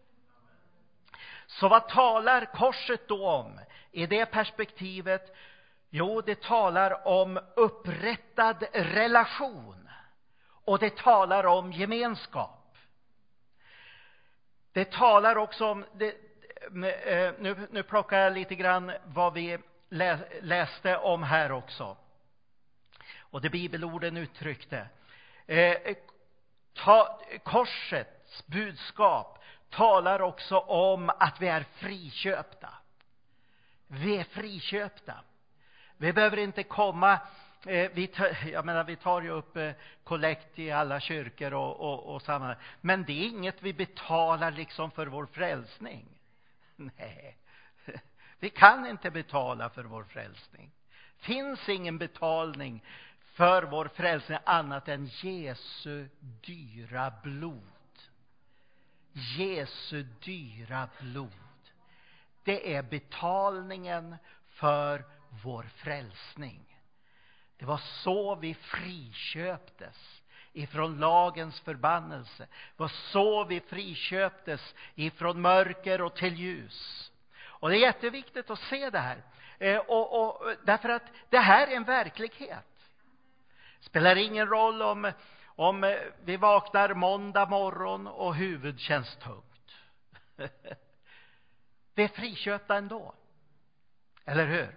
Så 1.47 1.69
vad 1.69 1.89
talar 1.89 2.45
korset 2.45 3.09
då 3.09 3.29
om 3.29 3.61
i 3.93 4.07
det 4.07 4.27
perspektivet? 4.27 5.37
Jo, 5.91 6.21
det 6.21 6.43
talar 6.43 7.07
om 7.07 7.41
upprättad 7.57 8.65
relation 8.73 9.89
och 10.65 10.79
det 10.79 10.97
talar 10.97 11.47
om 11.47 11.73
gemenskap. 11.73 12.77
Det 14.73 14.93
talar 14.93 15.37
också 15.37 15.67
om, 15.67 15.85
det, 15.95 16.28
Eh, 16.63 17.33
nu, 17.39 17.69
nu 17.71 17.83
plockar 17.83 18.19
jag 18.19 18.33
lite 18.33 18.55
grann 18.55 18.93
vad 19.05 19.33
vi 19.33 19.59
läste 20.41 20.97
om 20.97 21.23
här 21.23 21.53
också. 21.53 21.97
Och 23.19 23.41
det 23.41 23.51
bibelorden 23.51 24.17
uttryckte. 24.17 24.89
Eh, 25.47 25.77
ta, 26.75 27.21
korsets 27.43 28.47
budskap 28.47 29.45
talar 29.71 30.23
också 30.23 30.59
om 30.59 31.11
att 31.11 31.41
vi 31.41 31.49
är 31.49 31.65
friköpta. 31.75 32.75
Vi 33.87 34.17
är 34.17 34.25
friköpta. 34.25 35.15
Vi 35.97 36.13
behöver 36.13 36.37
inte 36.37 36.63
komma 36.63 37.13
eh, 37.67 37.91
vi, 37.95 38.07
tar, 38.07 38.49
jag 38.53 38.65
menar, 38.65 38.85
vi 38.85 38.97
tar 38.97 39.23
ju 39.23 39.31
upp 39.31 39.59
kollekt 40.05 40.59
i 40.59 40.71
alla 40.71 41.01
kyrkor 41.01 41.55
och, 41.55 41.81
och, 41.81 42.15
och 42.15 42.23
sammanhang. 42.23 42.59
Men 42.81 43.05
det 43.05 43.13
är 43.13 43.29
inget 43.29 43.63
vi 43.63 43.73
betalar 43.73 44.51
liksom 44.51 44.91
för 44.91 45.07
vår 45.07 45.27
frälsning. 45.27 46.18
Nej, 46.97 47.37
vi 48.39 48.51
kan 48.51 48.87
inte 48.87 49.11
betala 49.11 49.71
för 49.71 49.85
vår 49.85 50.05
frälsning. 50.05 50.71
finns 51.17 51.69
ingen 51.69 51.99
betalning 51.99 52.85
för 53.21 53.63
vår 53.63 53.89
frälsning 53.89 54.39
annat 54.45 54.89
än 54.89 55.07
Jesu 55.07 56.09
dyra 56.21 57.13
blod. 57.23 57.63
Jesu 59.13 60.03
dyra 60.03 60.89
blod. 61.01 61.33
Det 62.45 62.75
är 62.75 62.83
betalningen 62.83 64.17
för 64.49 65.05
vår 65.43 65.63
frälsning. 65.63 66.81
Det 67.57 67.65
var 67.65 67.79
så 67.79 68.35
vi 68.35 68.55
friköptes 68.55 70.18
ifrån 70.59 70.99
lagens 70.99 71.61
förbannelse. 71.61 72.47
Det 72.77 72.83
var 72.83 72.89
så 73.13 73.45
vi 73.45 73.61
friköptes 73.61 74.75
ifrån 74.95 75.41
mörker 75.41 76.01
och 76.01 76.15
till 76.15 76.35
ljus. 76.35 77.13
Och 77.41 77.69
det 77.69 77.77
är 77.77 77.81
jätteviktigt 77.81 78.51
att 78.51 78.59
se 78.59 78.91
det 78.91 78.99
här. 78.99 79.23
Eh, 79.59 79.77
och, 79.77 80.21
och, 80.21 80.55
därför 80.65 80.89
att 80.89 81.03
det 81.29 81.39
här 81.39 81.67
är 81.67 81.77
en 81.77 81.85
verklighet. 81.85 82.91
Spelar 83.81 84.17
ingen 84.17 84.47
roll 84.47 84.83
om, 84.83 85.13
om 85.47 85.85
eh, 85.85 85.97
vi 86.25 86.37
vaknar 86.37 86.95
måndag 86.95 87.47
morgon 87.47 88.07
och 88.07 88.35
huvudet 88.35 88.81
känns 88.81 89.17
tungt. 89.17 89.45
Vi 91.95 92.05
är 92.05 92.09
friköpta 92.09 92.77
ändå. 92.77 93.15
Eller 94.25 94.47
hur? 94.47 94.77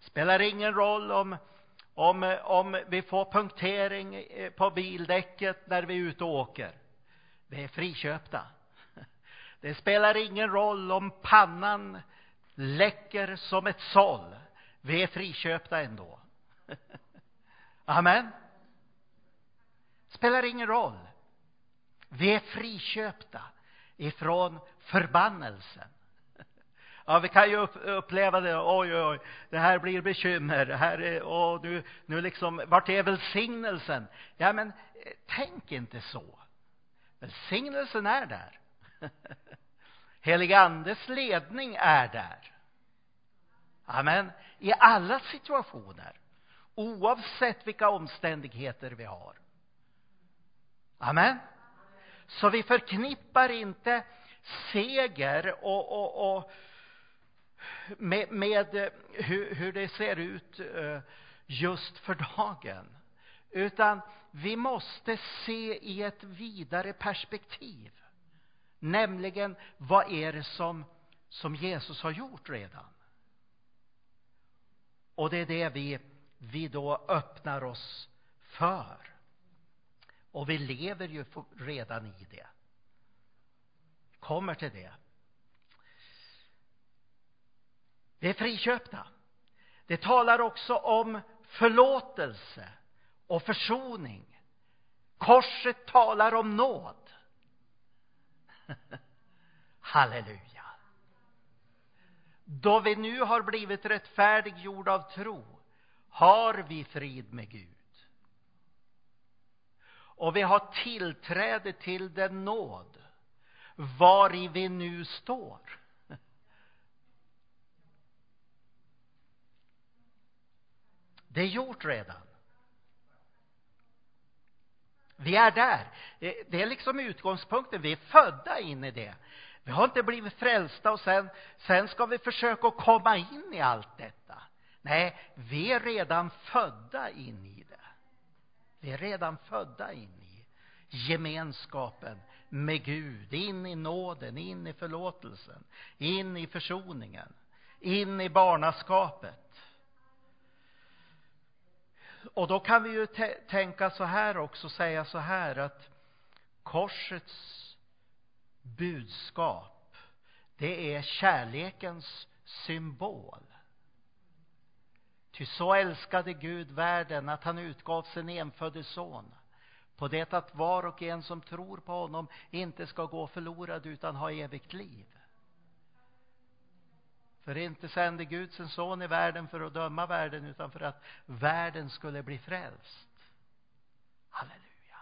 Spelar 0.00 0.42
ingen 0.42 0.74
roll 0.74 1.12
om, 1.12 1.36
om, 1.96 2.38
om 2.44 2.82
vi 2.88 3.02
får 3.02 3.24
punktering 3.24 4.14
eh, 4.14 4.50
på 4.50 4.70
bildäcket 4.70 5.66
när 5.66 5.82
vi 5.82 5.94
är 5.94 5.98
ute 5.98 6.24
och 6.24 6.30
åker. 6.30 6.72
Vi 7.46 7.64
är 7.64 7.68
friköpta. 7.68 8.42
Det 9.60 9.74
spelar 9.74 10.16
ingen 10.16 10.50
roll 10.50 10.92
om 10.92 11.10
pannan 11.22 12.00
läcker 12.54 13.36
som 13.36 13.66
ett 13.66 13.80
såll. 13.80 14.36
Vi 14.80 15.02
är 15.02 15.06
friköpta 15.06 15.82
ändå. 15.82 16.18
Amen. 17.84 18.30
Spelar 20.08 20.44
ingen 20.44 20.66
roll. 20.66 20.98
Vi 22.08 22.34
är 22.34 22.40
friköpta 22.40 23.42
ifrån 23.96 24.58
förbannelsen. 24.78 25.88
Ja, 27.08 27.18
vi 27.18 27.28
kan 27.28 27.50
ju 27.50 27.56
uppleva 27.66 28.40
det, 28.40 28.58
oj, 28.58 28.94
oj, 28.94 29.02
oj, 29.02 29.18
det 29.50 29.58
här 29.58 29.78
blir 29.78 30.00
bekymmer, 30.00 30.66
det 30.66 30.76
här 30.76 31.02
är, 31.02 31.22
och 31.22 31.62
nu, 31.62 31.82
nu 32.06 32.20
liksom, 32.20 32.62
vart 32.66 32.88
är 32.88 33.02
välsignelsen? 33.02 34.06
Ja, 34.36 34.52
men 34.52 34.68
eh, 34.68 35.12
tänk 35.26 35.72
inte 35.72 36.00
så. 36.00 36.38
Välsignelsen 37.20 38.06
är 38.06 38.26
där. 38.26 38.60
Helig 40.20 40.52
Andes 40.52 41.08
ledning 41.08 41.76
är 41.78 42.08
där. 42.08 42.52
Amen. 43.84 44.32
I 44.58 44.72
alla 44.78 45.20
situationer 45.20 46.12
oavsett 46.74 47.66
vilka 47.66 47.88
omständigheter 47.88 48.90
vi 48.90 49.04
har. 49.04 49.34
Amen. 50.98 51.38
Så 52.26 52.48
vi 52.48 52.62
förknippar 52.62 53.48
inte 53.48 54.04
seger 54.72 55.64
och, 55.64 55.92
och, 55.92 56.36
och 56.36 56.50
med, 57.98 58.32
med 58.32 58.74
eh, 58.74 58.88
hur, 59.12 59.54
hur, 59.54 59.72
det 59.72 59.88
ser 59.88 60.16
ut 60.16 60.60
eh, 60.60 61.00
just 61.46 61.98
för 61.98 62.14
dagen. 62.14 62.96
Utan 63.50 64.00
vi 64.30 64.56
måste 64.56 65.16
se 65.46 65.78
i 65.78 66.02
ett 66.02 66.24
vidare 66.24 66.92
perspektiv. 66.92 67.92
Nämligen, 68.78 69.56
vad 69.76 70.12
är 70.12 70.32
det 70.32 70.44
som, 70.44 70.84
som 71.28 71.54
Jesus 71.54 72.02
har 72.02 72.10
gjort 72.10 72.48
redan? 72.48 72.86
Och 75.14 75.30
det 75.30 75.36
är 75.36 75.46
det 75.46 75.68
vi 75.68 75.98
vi 76.38 76.68
då 76.68 77.04
öppnar 77.08 77.64
oss 77.64 78.08
för. 78.40 79.14
Och 80.30 80.48
vi 80.48 80.58
lever 80.58 81.08
ju 81.08 81.24
redan 81.56 82.06
i 82.06 82.26
det. 82.30 82.46
Kommer 84.20 84.54
till 84.54 84.70
det. 84.70 84.92
Vi 88.18 88.28
är 88.28 88.34
friköpta. 88.34 89.06
Det 89.86 89.96
talar 89.96 90.40
också 90.40 90.74
om 90.74 91.20
förlåtelse 91.42 92.68
och 93.26 93.42
försoning. 93.42 94.42
Korset 95.18 95.86
talar 95.86 96.34
om 96.34 96.56
nåd. 96.56 97.10
Halleluja. 99.80 100.64
Då 102.44 102.80
vi 102.80 102.96
nu 102.96 103.20
har 103.20 103.42
blivit 103.42 103.86
rättfärdiggjorda 103.86 104.92
av 104.92 105.10
tro 105.10 105.44
har 106.08 106.54
vi 106.54 106.84
frid 106.84 107.32
med 107.32 107.48
Gud. 107.48 107.68
Och 110.16 110.36
vi 110.36 110.42
har 110.42 110.72
tillträde 110.84 111.72
till 111.72 112.14
den 112.14 112.44
nåd 112.44 112.98
var 113.76 114.34
i 114.34 114.48
vi 114.48 114.68
nu 114.68 115.04
står. 115.04 115.60
Det 121.36 121.42
är 121.42 121.46
gjort 121.46 121.84
redan. 121.84 122.16
Vi 125.16 125.36
är 125.36 125.50
där. 125.50 125.86
Eh, 126.20 126.32
det 126.48 126.62
är 126.62 126.66
liksom 126.66 127.00
utgångspunkten. 127.00 127.82
Vi 127.82 127.92
är 127.92 127.96
födda 127.96 128.60
in 128.60 128.84
i 128.84 128.90
det. 128.90 129.14
Vi 129.62 129.72
har 129.72 129.84
inte 129.84 130.02
blivit 130.02 130.32
frälsta 130.32 130.92
och 130.92 131.00
sen, 131.00 131.28
sen 131.56 131.88
ska 131.88 132.06
vi 132.06 132.18
försöka 132.18 132.70
komma 132.70 133.16
in 133.16 133.52
i 133.52 133.60
allt 133.60 133.98
detta. 133.98 134.42
Nej, 134.82 135.16
vi 135.34 135.72
är 135.72 135.80
redan 135.80 136.30
födda 136.30 137.10
in 137.10 137.46
i 137.46 137.64
det. 137.68 137.88
Vi 138.80 138.92
är 138.92 138.98
redan 138.98 139.36
födda 139.36 139.92
in 139.92 140.20
i 140.20 140.44
gemenskapen 140.88 142.20
med 142.48 142.84
Gud, 142.84 143.34
in 143.34 143.66
i 143.66 143.74
nåden, 143.74 144.38
in 144.38 144.66
i 144.66 144.72
förlåtelsen, 144.72 145.64
in 145.98 146.36
i 146.36 146.46
försoningen, 146.46 147.32
in 147.80 148.20
i 148.20 148.28
barnaskapet 148.28 149.46
och 152.34 152.48
då 152.48 152.60
kan 152.60 152.82
vi 152.82 152.90
ju 152.90 153.06
tänka 153.48 153.90
så 153.90 154.04
här 154.04 154.36
också, 154.36 154.68
säga 154.68 155.04
så 155.04 155.18
här 155.18 155.56
att 155.56 155.88
korsets 156.62 157.76
budskap, 158.62 159.96
det 160.56 160.94
är 160.94 161.02
kärlekens 161.02 162.28
symbol. 162.44 163.42
Ty 165.30 165.46
så 165.46 165.74
älskade 165.74 166.32
Gud 166.32 166.70
världen 166.70 167.28
att 167.28 167.44
han 167.44 167.58
utgav 167.58 168.02
sin 168.02 168.28
enfödde 168.28 168.84
son 168.84 169.34
på 169.96 170.08
det 170.08 170.34
att 170.34 170.54
var 170.54 170.86
och 170.86 171.02
en 171.02 171.22
som 171.22 171.40
tror 171.40 171.78
på 171.78 171.92
honom 171.92 172.28
inte 172.50 172.86
ska 172.86 173.04
gå 173.04 173.26
förlorad 173.26 173.86
utan 173.86 174.16
ha 174.16 174.30
evigt 174.32 174.72
liv. 174.72 175.06
För 177.46 177.56
inte 177.56 177.88
sände 177.88 178.24
Gud 178.24 178.52
sin 178.52 178.68
son 178.68 179.02
i 179.02 179.06
världen 179.06 179.48
för 179.48 179.60
att 179.60 179.74
döma 179.74 180.06
världen 180.06 180.44
utan 180.44 180.70
för 180.70 180.80
att 180.80 181.02
världen 181.26 181.90
skulle 181.90 182.22
bli 182.22 182.38
frälst. 182.38 183.08
Halleluja. 184.30 184.98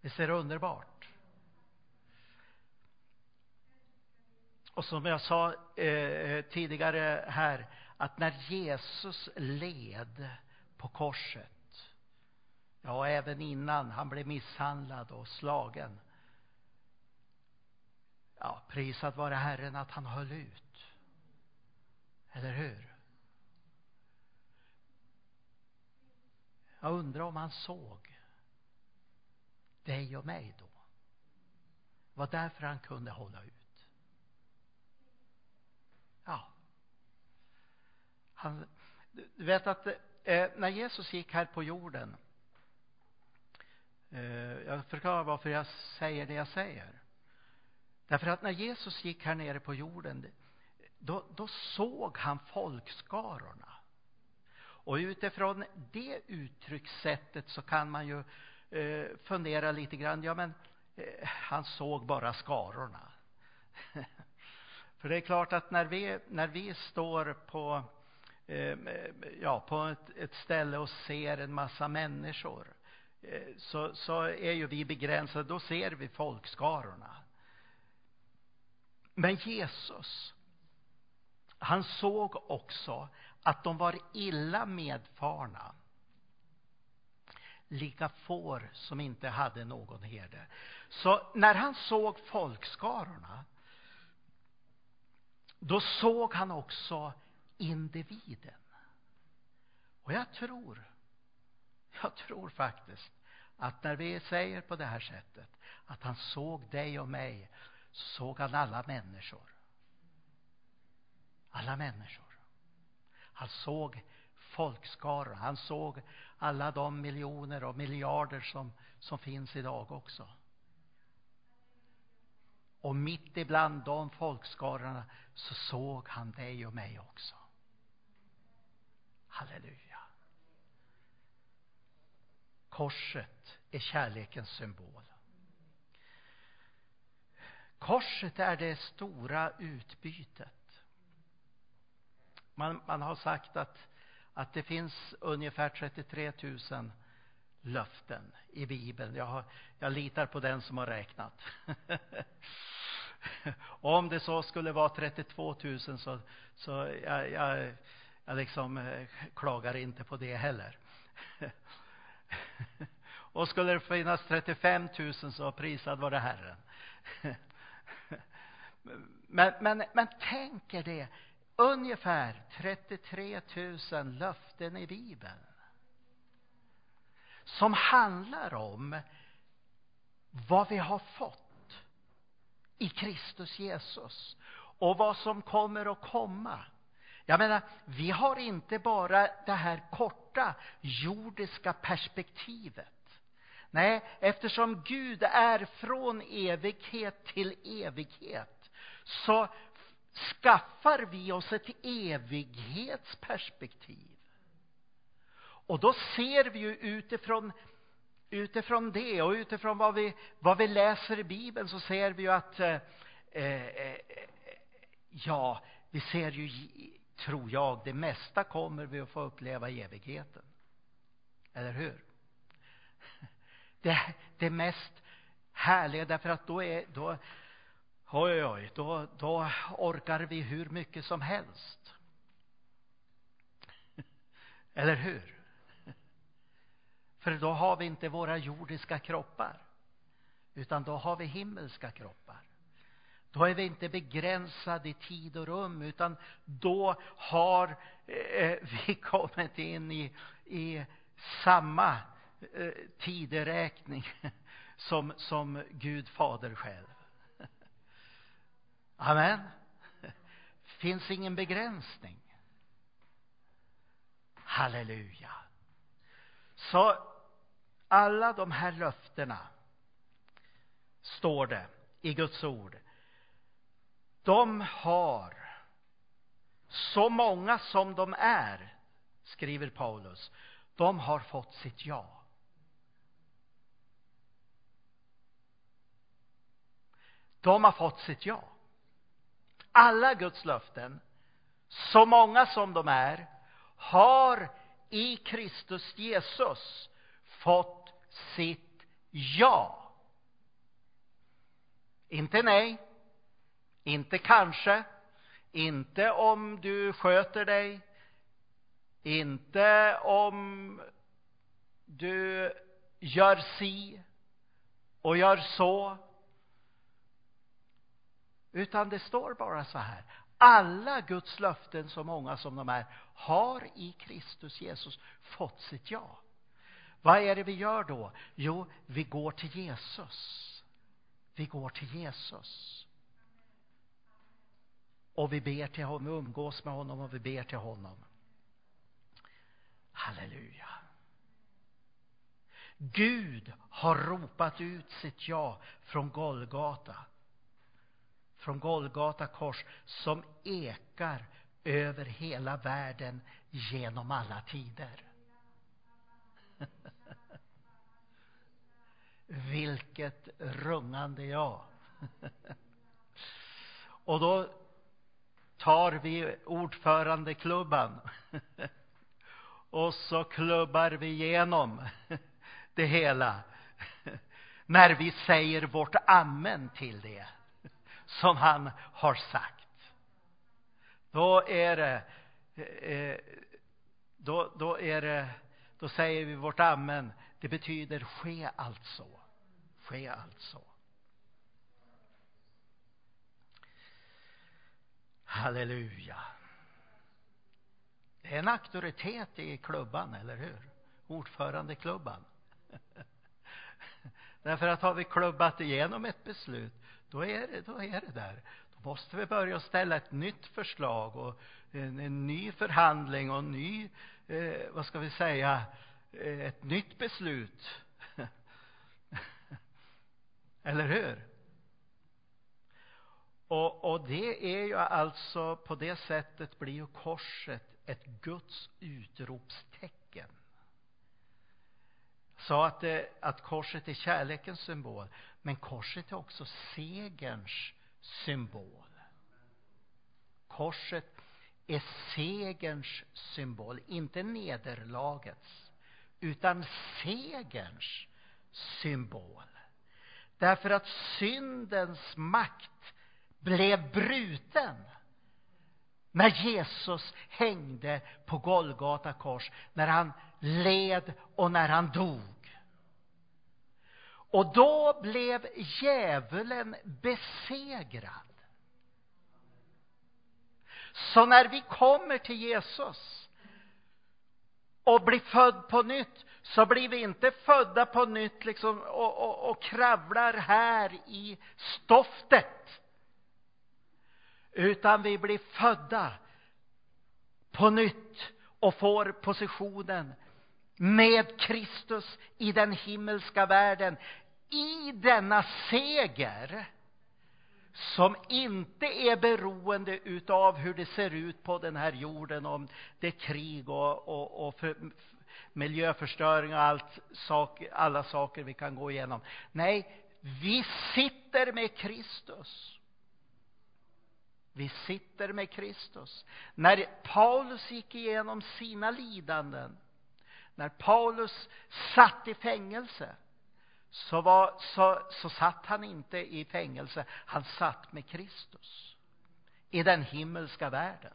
Visst 0.00 0.20
är 0.20 0.26
det 0.26 0.32
underbart? 0.32 1.08
Och 4.74 4.84
som 4.84 5.04
jag 5.04 5.20
sa 5.20 5.54
eh, 5.76 6.44
tidigare 6.44 7.24
här, 7.28 7.66
att 7.96 8.18
när 8.18 8.30
Jesus 8.48 9.28
led 9.36 10.28
på 10.76 10.88
korset, 10.88 11.92
ja, 12.82 13.08
även 13.08 13.40
innan 13.40 13.90
han 13.90 14.08
blev 14.08 14.26
misshandlad 14.26 15.10
och 15.10 15.28
slagen, 15.28 16.00
ja, 18.38 18.62
prisad 18.68 19.14
vare 19.14 19.34
Herren 19.34 19.76
att 19.76 19.90
han 19.90 20.06
höll 20.06 20.32
ut. 20.32 20.71
Eller 22.32 22.52
hur? 22.52 22.94
Jag 26.80 26.92
undrar 26.92 27.20
om 27.20 27.36
han 27.36 27.50
såg 27.50 28.18
dig 29.84 30.16
och 30.16 30.26
mig 30.26 30.54
då. 30.58 30.64
Det 32.14 32.20
var 32.20 32.26
därför 32.26 32.66
han 32.66 32.78
kunde 32.78 33.10
hålla 33.10 33.42
ut. 33.42 33.88
Ja. 36.24 36.48
Han, 38.34 38.66
du 39.12 39.44
vet 39.44 39.66
att 39.66 39.86
eh, 40.24 40.50
när 40.56 40.68
Jesus 40.68 41.12
gick 41.12 41.32
här 41.32 41.44
på 41.44 41.62
jorden 41.62 42.16
eh, 44.10 44.22
jag 44.66 44.86
förklarar 44.86 45.24
varför 45.24 45.50
jag 45.50 45.66
säger 45.98 46.26
det 46.26 46.34
jag 46.34 46.48
säger. 46.48 47.02
Därför 48.06 48.26
att 48.26 48.42
när 48.42 48.50
Jesus 48.50 49.04
gick 49.04 49.24
här 49.24 49.34
nere 49.34 49.60
på 49.60 49.74
jorden 49.74 50.26
då, 51.04 51.24
då 51.36 51.46
såg 51.48 52.18
han 52.18 52.38
folkskarorna. 52.38 53.68
Och 54.84 54.94
utifrån 54.94 55.64
det 55.92 56.20
uttryckssättet 56.26 57.48
så 57.48 57.62
kan 57.62 57.90
man 57.90 58.06
ju 58.06 58.24
eh, 58.70 59.06
fundera 59.22 59.72
lite 59.72 59.96
grann. 59.96 60.22
Ja, 60.22 60.34
men 60.34 60.54
eh, 60.96 61.28
han 61.28 61.64
såg 61.64 62.06
bara 62.06 62.32
skarorna. 62.32 63.12
För 64.98 65.08
det 65.08 65.16
är 65.16 65.20
klart 65.20 65.52
att 65.52 65.70
när 65.70 65.84
vi, 65.84 66.18
när 66.28 66.48
vi 66.48 66.74
står 66.74 67.32
på, 67.32 67.82
eh, 68.46 68.78
ja, 69.40 69.60
på 69.60 69.84
ett, 69.84 70.16
ett 70.16 70.34
ställe 70.34 70.78
och 70.78 70.88
ser 70.88 71.38
en 71.38 71.52
massa 71.52 71.88
människor 71.88 72.74
eh, 73.22 73.56
så, 73.56 73.94
så 73.94 74.22
är 74.22 74.52
ju 74.52 74.66
vi 74.66 74.84
begränsade, 74.84 75.44
då 75.44 75.60
ser 75.60 75.90
vi 75.90 76.08
folkskarorna. 76.08 77.16
Men 79.14 79.34
Jesus, 79.34 80.34
han 81.62 81.84
såg 81.84 82.50
också 82.50 83.08
att 83.42 83.64
de 83.64 83.78
var 83.78 83.98
illa 84.12 84.66
medfarna 84.66 85.74
lika 87.68 88.08
får 88.08 88.70
som 88.72 89.00
inte 89.00 89.28
hade 89.28 89.64
någon 89.64 90.02
herde. 90.02 90.46
Så 90.88 91.30
när 91.34 91.54
han 91.54 91.74
såg 91.74 92.18
folkskarorna 92.18 93.44
då 95.58 95.80
såg 95.80 96.34
han 96.34 96.50
också 96.50 97.12
individen. 97.56 98.54
Och 100.02 100.12
jag 100.12 100.32
tror, 100.32 100.84
jag 102.02 102.16
tror 102.16 102.48
faktiskt 102.48 103.12
att 103.56 103.84
när 103.84 103.96
vi 103.96 104.20
säger 104.20 104.60
på 104.60 104.76
det 104.76 104.84
här 104.84 105.00
sättet 105.00 105.48
att 105.86 106.02
han 106.02 106.16
såg 106.16 106.70
dig 106.70 107.00
och 107.00 107.08
mig, 107.08 107.50
så 107.92 108.16
såg 108.16 108.38
han 108.38 108.54
alla 108.54 108.84
människor. 108.86 109.51
Alla 111.52 111.76
människor. 111.76 112.38
Han 113.12 113.48
såg 113.48 114.02
folkskaror. 114.34 115.34
Han 115.34 115.56
såg 115.56 116.02
alla 116.38 116.70
de 116.70 117.00
miljoner 117.00 117.64
och 117.64 117.76
miljarder 117.76 118.40
som, 118.40 118.72
som 118.98 119.18
finns 119.18 119.56
idag 119.56 119.92
också. 119.92 120.28
Och 122.80 122.96
mitt 122.96 123.36
ibland 123.36 123.84
de 123.84 124.10
folkskarorna 124.10 125.04
så 125.34 125.54
såg 125.54 126.08
han 126.08 126.30
dig 126.30 126.66
och 126.66 126.74
mig 126.74 126.98
också. 126.98 127.34
Halleluja. 129.28 129.98
Korset 132.68 133.58
är 133.70 133.78
kärlekens 133.78 134.48
symbol. 134.48 135.02
Korset 137.78 138.38
är 138.38 138.56
det 138.56 138.76
stora 138.76 139.52
utbytet. 139.58 140.61
Man, 142.54 142.80
man 142.86 143.02
har 143.02 143.14
sagt 143.14 143.56
att, 143.56 143.78
att 144.34 144.52
det 144.52 144.62
finns 144.62 145.14
ungefär 145.20 145.68
33 145.68 146.32
000 146.70 146.90
löften 147.62 148.32
i 148.52 148.66
Bibeln. 148.66 149.14
Jag, 149.14 149.24
har, 149.24 149.44
jag 149.78 149.92
litar 149.92 150.26
på 150.26 150.40
den 150.40 150.62
som 150.62 150.78
har 150.78 150.86
räknat. 150.86 151.32
Om 153.80 154.08
det 154.08 154.20
så 154.20 154.42
skulle 154.42 154.72
vara 154.72 154.88
32 154.88 155.56
000 155.62 155.78
så, 155.78 156.18
så 156.54 156.70
jag, 157.04 157.30
jag, 157.30 157.74
jag 158.24 158.36
liksom 158.36 158.78
eh, 158.78 159.06
klagar 159.34 159.76
inte 159.76 160.04
på 160.04 160.16
det 160.16 160.36
heller. 160.36 160.78
Och 163.14 163.48
skulle 163.48 163.72
det 163.72 163.80
finnas 163.80 164.24
35 164.26 164.88
000 164.98 165.14
så 165.14 165.52
prisad 165.52 165.98
var 165.98 166.10
det 166.10 166.18
Herren. 166.18 166.56
Men, 169.34 169.52
men, 169.60 169.84
men 169.92 170.06
tänk 170.20 170.74
er 170.74 170.82
det, 170.82 171.08
ungefär 171.62 172.42
33 172.56 173.40
000 173.92 174.12
löften 174.12 174.76
i 174.76 174.86
Bibeln 174.86 175.38
som 177.44 177.72
handlar 177.72 178.54
om 178.54 179.00
vad 180.48 180.68
vi 180.68 180.76
har 180.76 180.98
fått 180.98 181.82
i 182.78 182.88
Kristus 182.88 183.58
Jesus 183.58 184.36
och 184.78 184.96
vad 184.96 185.16
som 185.16 185.42
kommer 185.42 185.92
att 185.92 186.00
komma. 186.00 186.64
Jag 187.26 187.38
menar, 187.38 187.62
vi 187.84 188.10
har 188.10 188.38
inte 188.38 188.78
bara 188.78 189.28
det 189.46 189.52
här 189.52 189.82
korta 189.90 190.54
jordiska 190.80 191.72
perspektivet. 191.72 193.20
Nej, 193.70 194.02
eftersom 194.20 194.82
Gud 194.82 195.22
är 195.22 195.64
från 195.64 196.20
evighet 196.20 197.24
till 197.24 197.82
evighet 197.82 198.70
så 199.04 199.48
skaffar 200.12 200.98
vi 200.98 201.32
oss 201.32 201.52
ett 201.52 201.70
evighetsperspektiv. 201.82 204.08
Och 205.44 205.80
då 205.80 205.92
ser 205.92 206.44
vi 206.44 206.58
ju 206.58 206.76
utifrån, 206.76 207.52
utifrån 208.30 208.92
det 208.92 209.22
och 209.22 209.30
utifrån 209.30 209.78
vad 209.78 209.94
vi, 209.94 210.14
vad 210.38 210.58
vi 210.58 210.68
läser 210.68 211.18
i 211.18 211.24
Bibeln 211.24 211.68
så 211.68 211.80
ser 211.80 212.10
vi 212.10 212.22
ju 212.22 212.32
att 212.32 212.60
eh, 212.60 212.76
eh, 213.32 213.96
ja, 215.10 215.64
vi 215.90 216.00
ser 216.00 216.30
ju, 216.30 216.50
tror 217.16 217.50
jag, 217.50 217.80
det 217.84 217.92
mesta 217.92 218.44
kommer 218.44 218.86
vi 218.86 219.00
att 219.00 219.08
få 219.08 219.20
uppleva 219.20 219.70
i 219.70 219.82
evigheten. 219.82 220.42
Eller 221.52 221.72
hur? 221.72 222.04
Det, 223.80 224.14
det 224.38 224.50
mest 224.50 225.02
härliga, 225.52 226.04
därför 226.04 226.28
att 226.28 226.46
då 226.46 226.62
är, 226.62 226.84
då, 226.92 227.16
oj, 228.12 228.44
oj, 228.44 228.70
då, 228.74 229.06
då 229.18 229.50
orkar 229.78 230.20
vi 230.20 230.40
hur 230.40 230.68
mycket 230.68 231.04
som 231.04 231.20
helst. 231.20 231.94
Eller 234.74 234.96
hur? 234.96 235.38
För 237.18 237.30
då 237.30 237.52
har 237.52 237.76
vi 237.76 237.84
inte 237.84 238.08
våra 238.08 238.36
jordiska 238.36 238.98
kroppar, 238.98 239.62
utan 240.54 240.82
då 240.82 240.96
har 240.96 241.16
vi 241.16 241.24
himmelska 241.24 241.90
kroppar. 241.90 242.40
Då 243.30 243.44
är 243.44 243.54
vi 243.54 243.62
inte 243.62 243.88
begränsade 243.88 244.88
i 244.88 244.94
tid 244.94 245.36
och 245.36 245.46
rum, 245.46 245.82
utan 245.82 246.16
då 246.44 246.94
har 247.16 247.76
eh, 248.06 248.58
vi 248.86 248.94
kommit 248.94 249.58
in 249.58 249.92
i, 249.92 250.12
i 250.44 250.84
samma 251.44 251.96
eh, 252.54 252.72
tideräkning 252.98 254.04
som, 254.76 255.12
som 255.16 255.62
Gud 255.70 256.08
fader 256.08 256.54
själv. 256.54 256.86
Amen. 259.04 259.40
Finns 260.64 261.10
ingen 261.10 261.34
begränsning. 261.36 262.20
Halleluja. 264.34 265.32
Så 266.54 266.98
alla 267.88 268.32
de 268.32 268.50
här 268.50 268.72
löftena, 268.72 269.38
står 271.02 271.46
det 271.46 271.66
i 272.00 272.14
Guds 272.14 272.44
ord, 272.44 272.78
de 274.22 274.60
har, 274.60 275.36
så 276.68 277.08
många 277.08 277.58
som 277.58 277.94
de 277.94 278.14
är, 278.18 278.76
skriver 279.24 279.70
Paulus, 279.70 280.30
de 280.74 280.98
har 280.98 281.20
fått 281.20 281.54
sitt 281.54 281.86
ja. 281.86 282.22
De 287.40 287.64
har 287.64 287.72
fått 287.72 288.00
sitt 288.00 288.26
ja. 288.26 288.51
Alla 289.72 290.14
Guds 290.14 290.44
löften, 290.44 291.00
så 291.68 292.06
många 292.06 292.46
som 292.46 292.72
de 292.72 292.88
är, 292.88 293.26
har 293.76 294.48
i 294.90 295.16
Kristus 295.16 295.98
Jesus 295.98 296.90
fått 297.24 297.94
sitt 298.36 298.82
ja. 299.10 299.92
Inte 302.08 302.42
nej, 302.42 302.76
inte 303.82 304.18
kanske, 304.18 304.84
inte 305.52 306.10
om 306.10 306.60
du 306.60 306.92
sköter 306.92 307.44
dig, 307.44 307.80
inte 309.02 309.98
om 309.98 310.80
du 311.84 312.52
gör 313.00 313.36
si 313.36 314.02
och 315.02 315.16
gör 315.16 315.36
så. 315.36 315.96
Utan 318.52 318.88
det 318.88 318.98
står 318.98 319.34
bara 319.34 319.64
så 319.64 319.78
här. 319.78 320.04
Alla 320.38 321.00
Guds 321.00 321.40
löften, 321.40 321.88
så 321.88 322.04
många 322.04 322.36
som 322.36 322.56
de 322.56 322.68
är, 322.68 322.86
har 323.14 323.68
i 323.74 323.92
Kristus 323.92 324.60
Jesus 324.60 324.98
fått 325.22 325.60
sitt 325.60 325.90
ja. 325.90 326.18
Vad 327.02 327.18
är 327.18 327.36
det 327.36 327.42
vi 327.42 327.52
gör 327.52 327.84
då? 327.84 328.12
Jo, 328.34 328.66
vi 328.86 329.04
går 329.04 329.30
till 329.30 329.56
Jesus. 329.56 330.48
Vi 331.34 331.46
går 331.46 331.70
till 331.70 331.94
Jesus. 331.94 332.86
Och 335.14 335.32
vi 335.32 335.40
ber 335.40 335.66
till 335.66 335.84
honom, 335.84 336.04
vi 336.04 336.18
umgås 336.18 336.64
med 336.64 336.74
honom 336.74 337.00
och 337.00 337.14
vi 337.14 337.18
ber 337.18 337.42
till 337.42 337.58
honom. 337.58 338.04
Halleluja. 339.92 340.68
Gud 342.78 343.52
har 343.70 343.96
ropat 343.96 344.60
ut 344.60 344.90
sitt 344.90 345.28
ja 345.28 345.60
från 345.84 346.10
Golgata. 346.10 346.96
Från 348.42 348.58
Golgata 348.58 349.26
kors 349.26 349.64
som 349.84 350.22
ekar 350.44 351.26
över 351.64 352.04
hela 352.04 352.56
världen 352.56 353.20
genom 353.50 354.10
alla 354.10 354.40
tider. 354.40 355.04
Vilket 359.26 360.28
rungande 360.38 361.24
ja. 361.24 361.64
Och 363.84 364.20
då 364.20 364.48
tar 365.56 365.92
vi 365.92 366.36
ordförandeklubban 366.46 368.00
och 369.70 369.94
så 369.94 370.24
klubbar 370.24 370.90
vi 370.90 371.06
igenom 371.06 371.88
det 372.74 372.86
hela 372.86 373.40
när 374.66 374.94
vi 374.94 375.10
säger 375.10 375.62
vårt 375.62 375.94
amen 376.06 376.70
till 376.76 377.00
det 377.00 377.26
som 378.20 378.36
han 378.36 378.70
har 378.78 379.14
sagt. 379.14 379.92
Då 381.10 381.48
är 381.48 381.76
det, 381.76 382.02
eh, 382.64 383.18
då, 384.16 384.52
då 384.56 384.80
är 384.80 385.02
det, 385.02 385.28
då 385.78 385.88
säger 385.88 386.24
vi 386.24 386.34
vårt 386.34 386.60
amen. 386.60 387.12
Det 387.40 387.48
betyder 387.48 388.00
ske 388.00 388.50
alltså. 388.56 389.06
Ske 389.80 390.08
alltså. 390.08 390.60
Halleluja. 395.24 396.18
Det 398.22 398.34
är 398.34 398.38
en 398.38 398.48
auktoritet 398.48 399.38
i 399.38 399.56
klubban, 399.56 400.14
eller 400.14 400.36
hur? 400.36 400.70
Ordförandeklubban. 401.06 402.24
Därför 404.42 404.68
att 404.68 404.82
har 404.82 404.94
vi 404.94 405.04
klubbat 405.04 405.60
igenom 405.60 406.04
ett 406.04 406.24
beslut, 406.24 406.72
då 407.12 407.24
är 407.24 407.46
det, 407.46 407.60
då 407.60 407.82
är 407.82 408.00
det 408.00 408.12
där. 408.14 408.42
Då 408.74 408.88
måste 408.88 409.16
vi 409.16 409.26
börja 409.26 409.60
ställa 409.60 409.96
ett 409.96 410.12
nytt 410.12 410.46
förslag 410.46 411.16
och 411.16 411.40
en, 411.72 411.98
en 411.98 412.26
ny 412.26 412.52
förhandling 412.52 413.30
och 413.30 413.38
en 413.38 413.52
ny, 413.52 413.88
eh, 414.26 414.70
vad 414.70 414.86
ska 414.86 414.98
vi 414.98 415.10
säga, 415.10 415.62
eh, 416.12 416.40
ett 416.40 416.64
nytt 416.64 416.98
beslut. 416.98 417.80
eller 420.62 420.88
hur? 420.88 421.26
Och, 423.48 423.92
och 423.92 424.08
det 424.08 424.54
är 424.54 424.66
ju 424.66 424.76
alltså, 424.76 425.56
på 425.56 425.74
det 425.74 425.96
sättet 425.96 426.58
blir 426.58 426.72
ju 426.72 426.86
korset 426.86 427.62
ett 427.86 428.04
Guds 428.04 428.70
utropstecken. 428.80 430.01
Sa 432.46 432.66
att, 432.66 432.80
det, 432.80 433.08
att 433.20 433.42
korset 433.42 433.88
är 433.88 433.94
kärlekens 433.94 434.60
symbol, 434.60 435.08
men 435.42 435.56
korset 435.56 436.12
är 436.12 436.16
också 436.16 436.44
segerns 436.74 437.72
symbol. 438.00 438.86
Korset 440.48 441.20
är 441.66 441.82
segerns 442.14 443.04
symbol, 443.14 443.80
inte 443.86 444.22
nederlagets, 444.22 445.70
utan 446.20 446.64
segerns 447.02 448.06
symbol. 448.50 449.44
Därför 450.38 450.70
att 450.70 450.86
syndens 451.18 452.16
makt 452.16 452.94
blev 453.38 453.92
bruten 453.92 454.76
när 456.10 456.28
Jesus 456.28 457.14
hängde 457.28 458.00
på 458.26 458.38
Golgata 458.38 459.12
kors, 459.12 459.50
när 459.72 459.86
han 459.86 460.12
led 460.42 461.12
och 461.36 461.50
när 461.50 461.68
han 461.68 461.92
dog. 461.92 462.58
Och 464.06 464.52
då 464.52 465.00
blev 465.02 465.46
djävulen 465.56 466.76
besegrad. 466.84 468.32
Så 470.92 471.26
när 471.26 471.48
vi 471.48 471.60
kommer 471.60 472.18
till 472.18 472.36
Jesus 472.36 473.28
och 474.84 475.02
blir 475.04 475.20
född 475.20 475.68
på 475.68 475.82
nytt 475.82 476.24
så 476.42 476.66
blir 476.66 476.88
vi 476.88 477.02
inte 477.02 477.30
födda 477.30 477.86
på 477.86 478.04
nytt 478.04 478.44
liksom 478.44 478.80
och, 478.80 479.18
och, 479.18 479.50
och 479.50 479.62
kravlar 479.62 480.32
här 480.32 480.92
i 481.06 481.38
stoftet 481.56 482.82
utan 484.52 485.02
vi 485.02 485.18
blir 485.18 485.38
födda 485.38 486.12
på 487.50 487.70
nytt 487.70 488.32
och 488.60 488.74
får 488.74 489.12
positionen 489.12 490.14
med 490.82 491.40
Kristus 491.40 492.18
i 492.38 492.52
den 492.52 492.72
himmelska 492.72 493.46
världen 493.46 493.96
i 494.50 494.92
denna 494.92 495.44
seger 495.70 496.66
som 497.72 498.16
inte 498.28 498.86
är 498.86 499.16
beroende 499.16 499.98
utav 499.98 500.56
hur 500.56 500.74
det 500.74 500.86
ser 500.86 501.10
ut 501.10 501.42
på 501.42 501.58
den 501.58 501.76
här 501.76 501.92
jorden 501.92 502.46
om 502.46 502.68
det 503.00 503.06
är 503.06 503.10
krig 503.10 503.68
och, 503.68 504.08
och, 504.08 504.48
och 504.48 504.60
för, 504.60 504.76
miljöförstöring 505.52 506.54
och 506.54 506.60
allt 506.60 506.98
sak, 507.12 507.62
alla 507.72 508.04
saker 508.04 508.42
vi 508.42 508.54
kan 508.54 508.74
gå 508.74 508.90
igenom. 508.90 509.20
Nej, 509.52 510.02
vi 510.20 510.64
sitter 510.94 511.52
med 511.52 511.76
Kristus. 511.76 512.78
Vi 514.52 514.68
sitter 514.68 515.32
med 515.32 515.50
Kristus. 515.50 516.24
När 516.54 516.86
Paulus 517.02 517.70
gick 517.70 517.94
igenom 517.94 518.42
sina 518.42 518.90
lidanden, 518.90 519.76
när 520.54 520.68
Paulus 520.68 521.48
satt 521.94 522.28
i 522.28 522.34
fängelse, 522.34 523.16
så, 523.90 524.20
var, 524.20 524.54
så, 524.58 525.02
så 525.10 525.28
satt 525.28 525.66
han 525.66 525.84
inte 525.84 526.34
i 526.34 526.44
fängelse, 526.44 527.04
han 527.08 527.44
satt 527.44 527.92
med 527.92 528.08
Kristus 528.08 528.96
i 529.70 529.82
den 529.82 530.02
himmelska 530.02 530.70
världen. 530.70 531.12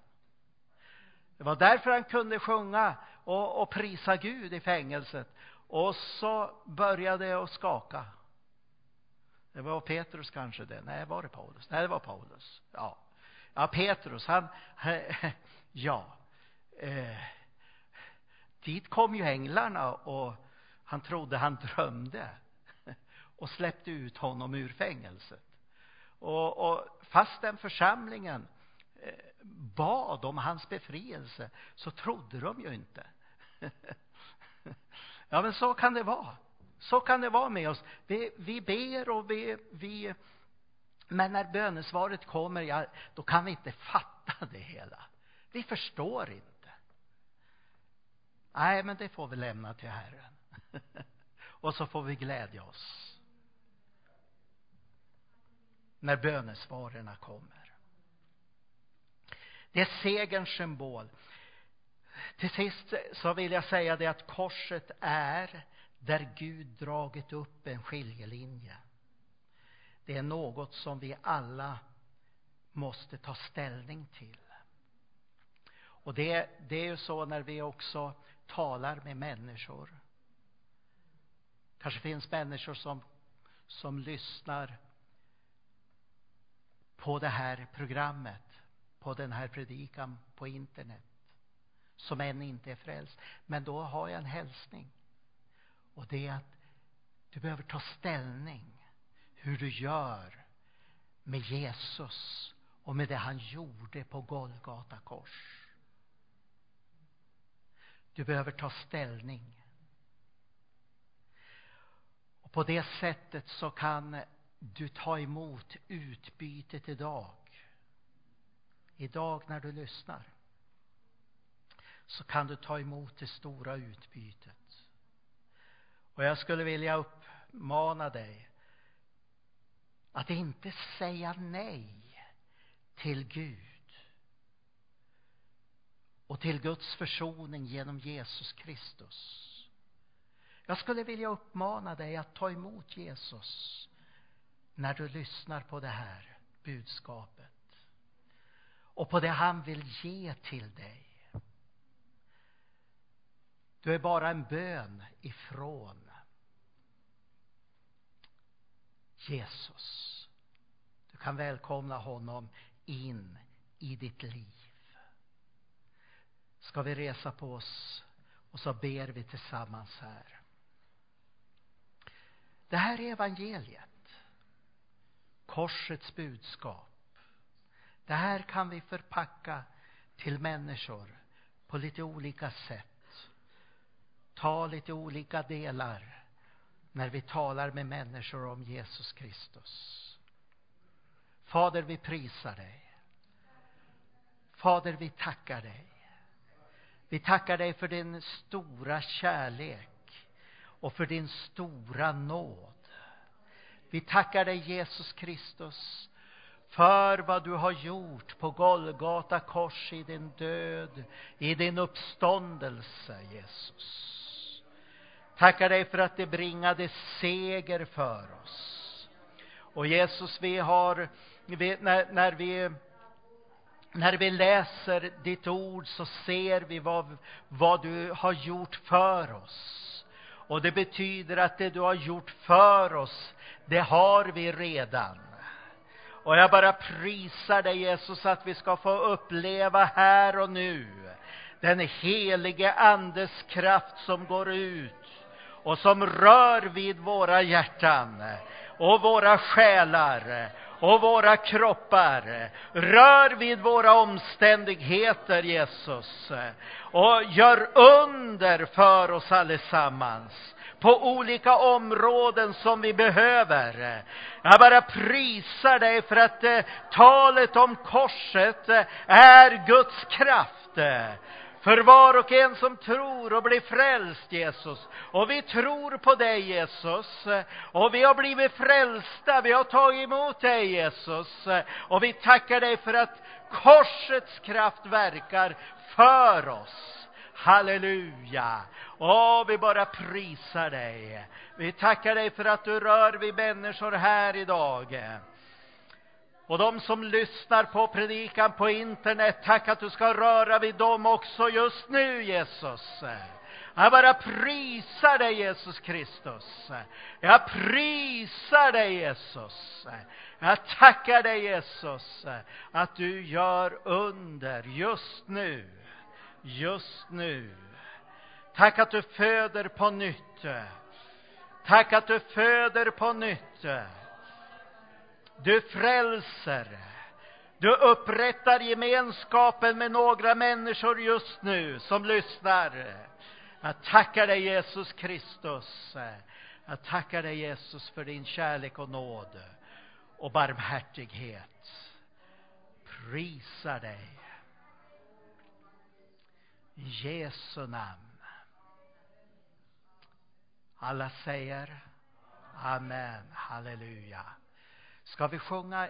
Det 1.37 1.43
var 1.43 1.55
därför 1.55 1.91
han 1.91 2.03
kunde 2.03 2.39
sjunga 2.39 2.95
och, 3.23 3.61
och 3.61 3.69
prisa 3.69 4.15
Gud 4.15 4.53
i 4.53 4.59
fängelset. 4.59 5.35
Och 5.67 5.95
så 5.95 6.51
började 6.65 7.25
det 7.25 7.33
att 7.33 7.49
skaka. 7.49 8.05
Det 9.53 9.61
var 9.61 9.81
Petrus 9.81 10.29
kanske 10.29 10.65
det. 10.65 10.81
Nej, 10.81 11.05
var 11.05 11.21
det 11.21 11.29
Paulus? 11.29 11.69
Nej, 11.69 11.81
det 11.81 11.87
var 11.87 11.99
Paulus. 11.99 12.61
Ja. 12.71 12.97
Ja, 13.53 13.67
Petrus, 13.67 14.27
han, 14.27 14.47
ja, 15.71 16.05
eh, 16.79 17.17
dit 18.67 18.89
kom 18.89 19.15
ju 19.15 19.23
änglarna 19.23 19.93
och 19.93 20.33
han 20.85 21.01
trodde 21.01 21.37
han 21.37 21.55
drömde 21.55 22.29
och 23.37 23.49
släppte 23.49 23.91
ut 23.91 24.17
honom 24.17 24.55
ur 24.55 24.69
fängelset. 24.69 25.43
Och, 26.19 26.71
och 26.71 26.87
fast 27.01 27.41
den 27.41 27.57
församlingen 27.57 28.47
eh, 29.01 29.13
bad 29.75 30.25
om 30.25 30.37
hans 30.37 30.69
befrielse 30.69 31.49
så 31.75 31.91
trodde 31.91 32.39
de 32.39 32.61
ju 32.61 32.73
inte. 32.73 33.07
Ja, 35.29 35.41
men 35.41 35.53
så 35.53 35.73
kan 35.73 35.93
det 35.93 36.03
vara. 36.03 36.37
Så 36.79 36.99
kan 36.99 37.21
det 37.21 37.29
vara 37.29 37.49
med 37.49 37.69
oss. 37.69 37.83
Vi, 38.05 38.31
vi 38.37 38.61
ber 38.61 39.09
och 39.09 39.31
vi, 39.31 39.57
vi 39.71 40.13
men 41.07 41.31
när 41.31 41.43
bönesvaret 41.43 42.25
kommer, 42.25 42.61
ja, 42.61 42.85
då 43.15 43.23
kan 43.23 43.45
vi 43.45 43.51
inte 43.51 43.71
fatta 43.71 44.45
det 44.51 44.59
hela. 44.59 45.05
Vi 45.51 45.63
förstår 45.63 46.29
inte. 46.29 46.56
Nej, 48.53 48.83
men 48.83 48.97
det 48.97 49.09
får 49.09 49.27
vi 49.27 49.35
lämna 49.35 49.73
till 49.73 49.89
Herren. 49.89 50.33
och 51.39 51.75
så 51.75 51.87
får 51.87 52.03
vi 52.03 52.15
glädja 52.15 52.63
oss. 52.63 53.13
När 55.99 56.17
bönesvaren 56.17 57.09
kommer. 57.19 57.73
Det 59.71 59.81
är 59.81 60.01
segerns 60.01 60.49
symbol. 60.49 61.09
Till 62.37 62.49
sist 62.49 62.93
så 63.13 63.33
vill 63.33 63.51
jag 63.51 63.63
säga 63.63 63.95
det 63.95 64.07
att 64.07 64.27
korset 64.27 64.91
är 64.99 65.65
där 65.99 66.29
Gud 66.35 66.67
dragit 66.67 67.33
upp 67.33 67.67
en 67.67 67.83
skiljelinje. 67.83 68.77
Det 70.05 70.17
är 70.17 70.23
något 70.23 70.73
som 70.73 70.99
vi 70.99 71.15
alla 71.21 71.79
måste 72.71 73.17
ta 73.17 73.35
ställning 73.35 74.05
till. 74.13 74.37
Och 75.79 76.13
det, 76.13 76.49
det 76.67 76.75
är 76.75 76.85
ju 76.85 76.97
så 76.97 77.25
när 77.25 77.41
vi 77.41 77.61
också 77.61 78.13
talar 78.47 79.01
med 79.03 79.17
människor. 79.17 79.99
Kanske 81.77 81.99
finns 81.99 82.31
människor 82.31 82.73
som, 82.73 83.01
som 83.67 83.99
lyssnar 83.99 84.77
på 86.95 87.19
det 87.19 87.29
här 87.29 87.67
programmet, 87.73 88.59
på 88.99 89.13
den 89.13 89.31
här 89.31 89.47
predikan 89.47 90.19
på 90.35 90.47
internet, 90.47 91.03
som 91.95 92.21
än 92.21 92.41
inte 92.41 92.71
är 92.71 92.75
frälst. 92.75 93.19
Men 93.45 93.63
då 93.63 93.81
har 93.81 94.07
jag 94.07 94.17
en 94.17 94.25
hälsning. 94.25 94.91
Och 95.93 96.07
det 96.07 96.27
är 96.27 96.33
att 96.33 96.57
du 97.29 97.39
behöver 97.39 97.63
ta 97.63 97.79
ställning 97.79 98.77
hur 99.35 99.57
du 99.57 99.69
gör 99.69 100.45
med 101.23 101.39
Jesus 101.39 102.53
och 102.83 102.95
med 102.95 103.07
det 103.07 103.15
han 103.15 103.37
gjorde 103.37 104.03
på 104.03 104.21
Golgata 104.21 104.97
kors. 104.97 105.66
Du 108.17 108.23
behöver 108.23 108.51
ta 108.51 108.69
ställning. 108.69 109.63
Och 112.41 112.51
på 112.51 112.63
det 112.63 112.83
sättet 112.83 113.47
så 113.47 113.71
kan 113.71 114.17
du 114.59 114.87
ta 114.87 115.19
emot 115.19 115.75
utbytet 115.87 116.89
idag. 116.89 117.33
Idag 118.95 119.43
när 119.47 119.59
du 119.59 119.71
lyssnar 119.71 120.23
så 122.05 122.23
kan 122.23 122.47
du 122.47 122.55
ta 122.55 122.79
emot 122.79 123.17
det 123.17 123.27
stora 123.27 123.75
utbytet. 123.75 124.85
Och 126.13 126.23
jag 126.23 126.37
skulle 126.37 126.63
vilja 126.63 126.95
uppmana 126.95 128.09
dig 128.09 128.49
att 130.11 130.29
inte 130.29 130.73
säga 130.97 131.33
nej 131.33 132.23
till 132.95 133.27
Gud 133.27 133.66
och 136.27 136.39
till 136.39 136.61
Guds 136.61 136.95
försoning 136.95 137.65
genom 137.65 137.99
Jesus 137.99 138.53
Kristus. 138.53 139.43
Jag 140.65 140.77
skulle 140.77 141.03
vilja 141.03 141.27
uppmana 141.27 141.95
dig 141.95 142.17
att 142.17 142.33
ta 142.33 142.51
emot 142.51 142.97
Jesus 142.97 143.89
när 144.75 144.93
du 144.93 145.07
lyssnar 145.07 145.61
på 145.61 145.79
det 145.79 145.87
här 145.87 146.37
budskapet 146.63 147.51
och 148.97 149.09
på 149.09 149.19
det 149.19 149.27
han 149.27 149.63
vill 149.63 149.83
ge 150.03 150.33
till 150.33 150.75
dig. 150.75 151.03
Du 153.81 153.93
är 153.93 153.99
bara 153.99 154.29
en 154.29 154.43
bön 154.43 155.03
ifrån 155.21 156.11
Jesus. 159.17 160.29
Du 161.11 161.17
kan 161.17 161.35
välkomna 161.35 161.97
honom 161.97 162.49
in 162.85 163.37
i 163.79 163.95
ditt 163.95 164.23
liv. 164.23 164.66
Ska 166.67 166.81
vi 166.81 166.95
resa 166.95 167.31
på 167.31 167.53
oss 167.53 168.03
och 168.51 168.59
så 168.59 168.73
ber 168.73 169.07
vi 169.07 169.23
tillsammans 169.23 169.99
här. 169.99 170.39
Det 172.69 172.77
här 172.77 173.01
är 173.01 173.11
evangeliet. 173.11 174.19
Korsets 175.45 176.15
budskap. 176.15 177.17
Det 178.05 178.13
här 178.13 178.39
kan 178.39 178.69
vi 178.69 178.81
förpacka 178.81 179.63
till 180.15 180.39
människor 180.39 181.19
på 181.67 181.77
lite 181.77 182.03
olika 182.03 182.51
sätt. 182.51 183.29
Ta 184.33 184.67
lite 184.67 184.93
olika 184.93 185.41
delar 185.41 186.23
när 186.91 187.09
vi 187.09 187.21
talar 187.21 187.71
med 187.71 187.85
människor 187.85 188.45
om 188.45 188.63
Jesus 188.63 189.13
Kristus. 189.13 190.03
Fader, 191.43 191.81
vi 191.81 191.97
prisar 191.97 192.55
dig. 192.55 192.93
Fader, 194.51 194.93
vi 194.93 195.09
tackar 195.09 195.61
dig. 195.61 195.96
Vi 197.09 197.19
tackar 197.19 197.57
dig 197.57 197.73
för 197.73 197.87
din 197.87 198.21
stora 198.21 199.01
kärlek 199.01 200.27
och 200.79 200.93
för 200.93 201.05
din 201.05 201.27
stora 201.27 202.11
nåd. 202.11 202.73
Vi 203.89 204.01
tackar 204.01 204.45
dig, 204.45 204.57
Jesus 204.57 205.13
Kristus, 205.13 206.09
för 206.69 207.19
vad 207.19 207.43
du 207.43 207.51
har 207.51 207.71
gjort 207.71 208.37
på 208.39 208.51
Golgata 208.51 209.39
kors 209.39 209.93
i 209.93 210.03
din 210.03 210.31
död, 210.37 211.03
i 211.37 211.55
din 211.55 211.77
uppståndelse, 211.77 213.19
Jesus. 213.31 214.63
Tackar 215.37 215.69
dig 215.69 215.85
för 215.85 215.97
att 215.97 216.17
det 216.17 216.25
bringade 216.25 216.89
seger 217.21 217.85
för 217.85 218.27
oss. 218.43 219.09
Och 219.49 219.87
Jesus, 219.87 220.41
vi 220.41 220.57
har 220.57 221.09
vi, 221.45 221.77
när, 221.81 222.11
när, 222.11 222.31
vi 222.31 222.69
när 223.91 224.17
vi 224.17 224.31
läser 224.31 225.11
ditt 225.23 225.47
ord 225.47 225.87
så 225.87 226.05
ser 226.05 226.61
vi 226.61 226.79
vad, 226.79 227.17
vad 227.47 227.81
du 227.81 228.11
har 228.15 228.33
gjort 228.33 228.75
för 228.75 229.33
oss. 229.33 229.83
Och 230.29 230.61
det 230.61 230.71
betyder 230.71 231.37
att 231.37 231.57
det 231.57 231.69
du 231.69 231.79
har 231.79 231.93
gjort 231.93 232.29
för 232.29 232.95
oss, 232.95 233.33
det 233.65 233.79
har 233.79 234.25
vi 234.25 234.51
redan. 234.51 235.17
Och 236.23 236.37
jag 236.37 236.51
bara 236.51 236.73
prisar 236.73 237.61
dig 237.61 237.77
Jesus 237.77 238.25
att 238.25 238.47
vi 238.47 238.53
ska 238.53 238.77
få 238.77 238.97
uppleva 238.97 239.85
här 239.85 240.39
och 240.39 240.49
nu 240.49 240.87
den 241.59 241.79
helige 241.79 242.73
Andes 242.73 243.43
kraft 243.47 243.97
som 244.05 244.25
går 244.25 244.51
ut 244.51 244.91
och 245.63 245.77
som 245.77 246.05
rör 246.05 246.61
vid 246.61 246.99
våra 246.99 247.41
hjärtan 247.41 248.23
och 248.77 249.01
våra 249.01 249.37
själar 249.37 250.49
och 250.79 251.01
våra 251.01 251.37
kroppar. 251.37 252.49
Rör 252.73 253.35
vid 253.35 253.59
våra 253.59 253.93
omständigheter, 253.93 255.43
Jesus, 255.43 256.31
och 256.91 257.23
gör 257.23 257.69
under 257.73 258.65
för 258.65 259.11
oss 259.11 259.31
allesammans 259.31 260.55
på 260.79 261.17
olika 261.17 261.55
områden 261.55 262.53
som 262.53 262.81
vi 262.81 262.93
behöver. 262.93 264.03
Jag 264.41 264.59
bara 264.59 264.81
prisar 264.81 265.79
dig 265.79 266.01
för 266.01 266.15
att 266.15 266.43
eh, 266.43 266.59
talet 266.91 267.55
om 267.55 267.75
korset 267.75 268.69
eh, 268.69 268.85
är 269.07 269.67
Guds 269.67 270.05
kraft 270.09 270.77
för 271.67 271.77
var 271.77 272.17
och 272.17 272.31
en 272.31 272.55
som 272.55 272.77
tror 272.77 273.33
och 273.33 273.43
blir 273.43 273.61
frälst, 273.61 274.31
Jesus. 274.31 274.87
Och 274.93 275.29
vi 275.29 275.41
tror 275.41 275.97
på 275.97 276.15
dig, 276.15 276.39
Jesus. 276.39 277.27
Och 277.71 277.93
vi 277.93 278.03
har 278.03 278.15
blivit 278.15 278.51
frälsta, 278.51 279.41
vi 279.41 279.51
har 279.51 279.63
tagit 279.63 280.03
emot 280.03 280.39
dig, 280.39 280.71
Jesus. 280.71 281.47
Och 281.71 282.03
vi 282.03 282.13
tackar 282.13 282.61
dig 282.61 282.77
för 282.77 282.93
att 282.93 283.21
korsets 283.51 284.39
kraft 284.39 284.85
verkar 284.85 285.55
för 285.95 286.49
oss. 286.49 287.07
Halleluja! 287.33 288.61
Åh, 288.97 289.43
vi 289.47 289.57
bara 289.57 289.85
prisar 289.85 290.69
dig. 290.69 291.27
Vi 291.55 291.71
tackar 291.71 292.15
dig 292.15 292.29
för 292.29 292.45
att 292.45 292.63
du 292.63 292.79
rör 292.79 293.13
vid 293.13 293.35
människor 293.35 293.91
här 293.91 294.35
idag. 294.35 295.03
Och 296.47 296.57
de 296.57 296.79
som 296.79 297.03
lyssnar 297.03 297.63
på 297.63 297.87
predikan 297.87 298.51
på 298.51 298.69
internet, 298.69 299.37
tack 299.43 299.67
att 299.67 299.79
du 299.79 299.89
ska 299.89 300.13
röra 300.13 300.59
vid 300.59 300.75
dem 300.75 301.05
också 301.05 301.49
just 301.49 301.89
nu, 301.89 302.23
Jesus. 302.23 303.03
Jag 303.75 303.91
bara 303.91 304.13
prisar 304.13 305.17
dig, 305.17 305.33
Jesus 305.33 305.79
Kristus. 305.79 306.71
Jag 307.19 307.47
prisar 307.47 308.71
dig, 308.71 308.93
Jesus. 308.93 309.87
Jag 310.39 310.65
tackar 310.65 311.23
dig, 311.23 311.43
Jesus, 311.43 312.25
att 312.71 312.95
du 312.95 313.25
gör 313.25 313.79
under 313.83 314.63
just 314.63 315.27
nu. 315.27 315.69
Just 316.41 317.09
nu. 317.09 317.55
Tack 318.55 318.79
att 318.79 318.91
du 318.91 319.01
föder 319.01 319.67
på 319.67 319.89
nytt. 319.89 320.45
Tack 321.65 321.93
att 321.93 322.07
du 322.07 322.19
föder 322.19 322.91
på 322.91 323.13
nytt. 323.13 323.65
Du 325.43 325.61
frälser. 325.61 326.77
Du 327.57 327.75
upprättar 327.75 328.59
gemenskapen 328.59 329.77
med 329.77 329.91
några 329.91 330.35
människor 330.35 331.01
just 331.01 331.41
nu 331.41 331.79
som 331.79 332.05
lyssnar. 332.05 332.97
Jag 333.61 333.83
tackar 333.83 334.27
dig 334.27 334.41
Jesus 334.41 334.93
Kristus. 334.93 335.95
Jag 336.65 336.83
tackar 336.83 337.23
dig 337.23 337.35
Jesus 337.39 337.89
för 337.89 338.05
din 338.05 338.25
kärlek 338.25 338.79
och 338.79 338.89
nåd 338.89 339.39
och 340.17 340.31
barmhärtighet. 340.31 341.71
Prisar 342.85 343.79
dig. 343.79 344.09
I 346.75 346.83
Jesu 346.83 347.67
namn. 347.67 348.17
Alla 350.79 351.09
säger 351.09 351.79
Amen. 352.63 353.23
Halleluja. 353.33 354.25
Ska 355.07 355.27
vi 355.27 355.39
sjunga 355.39 355.85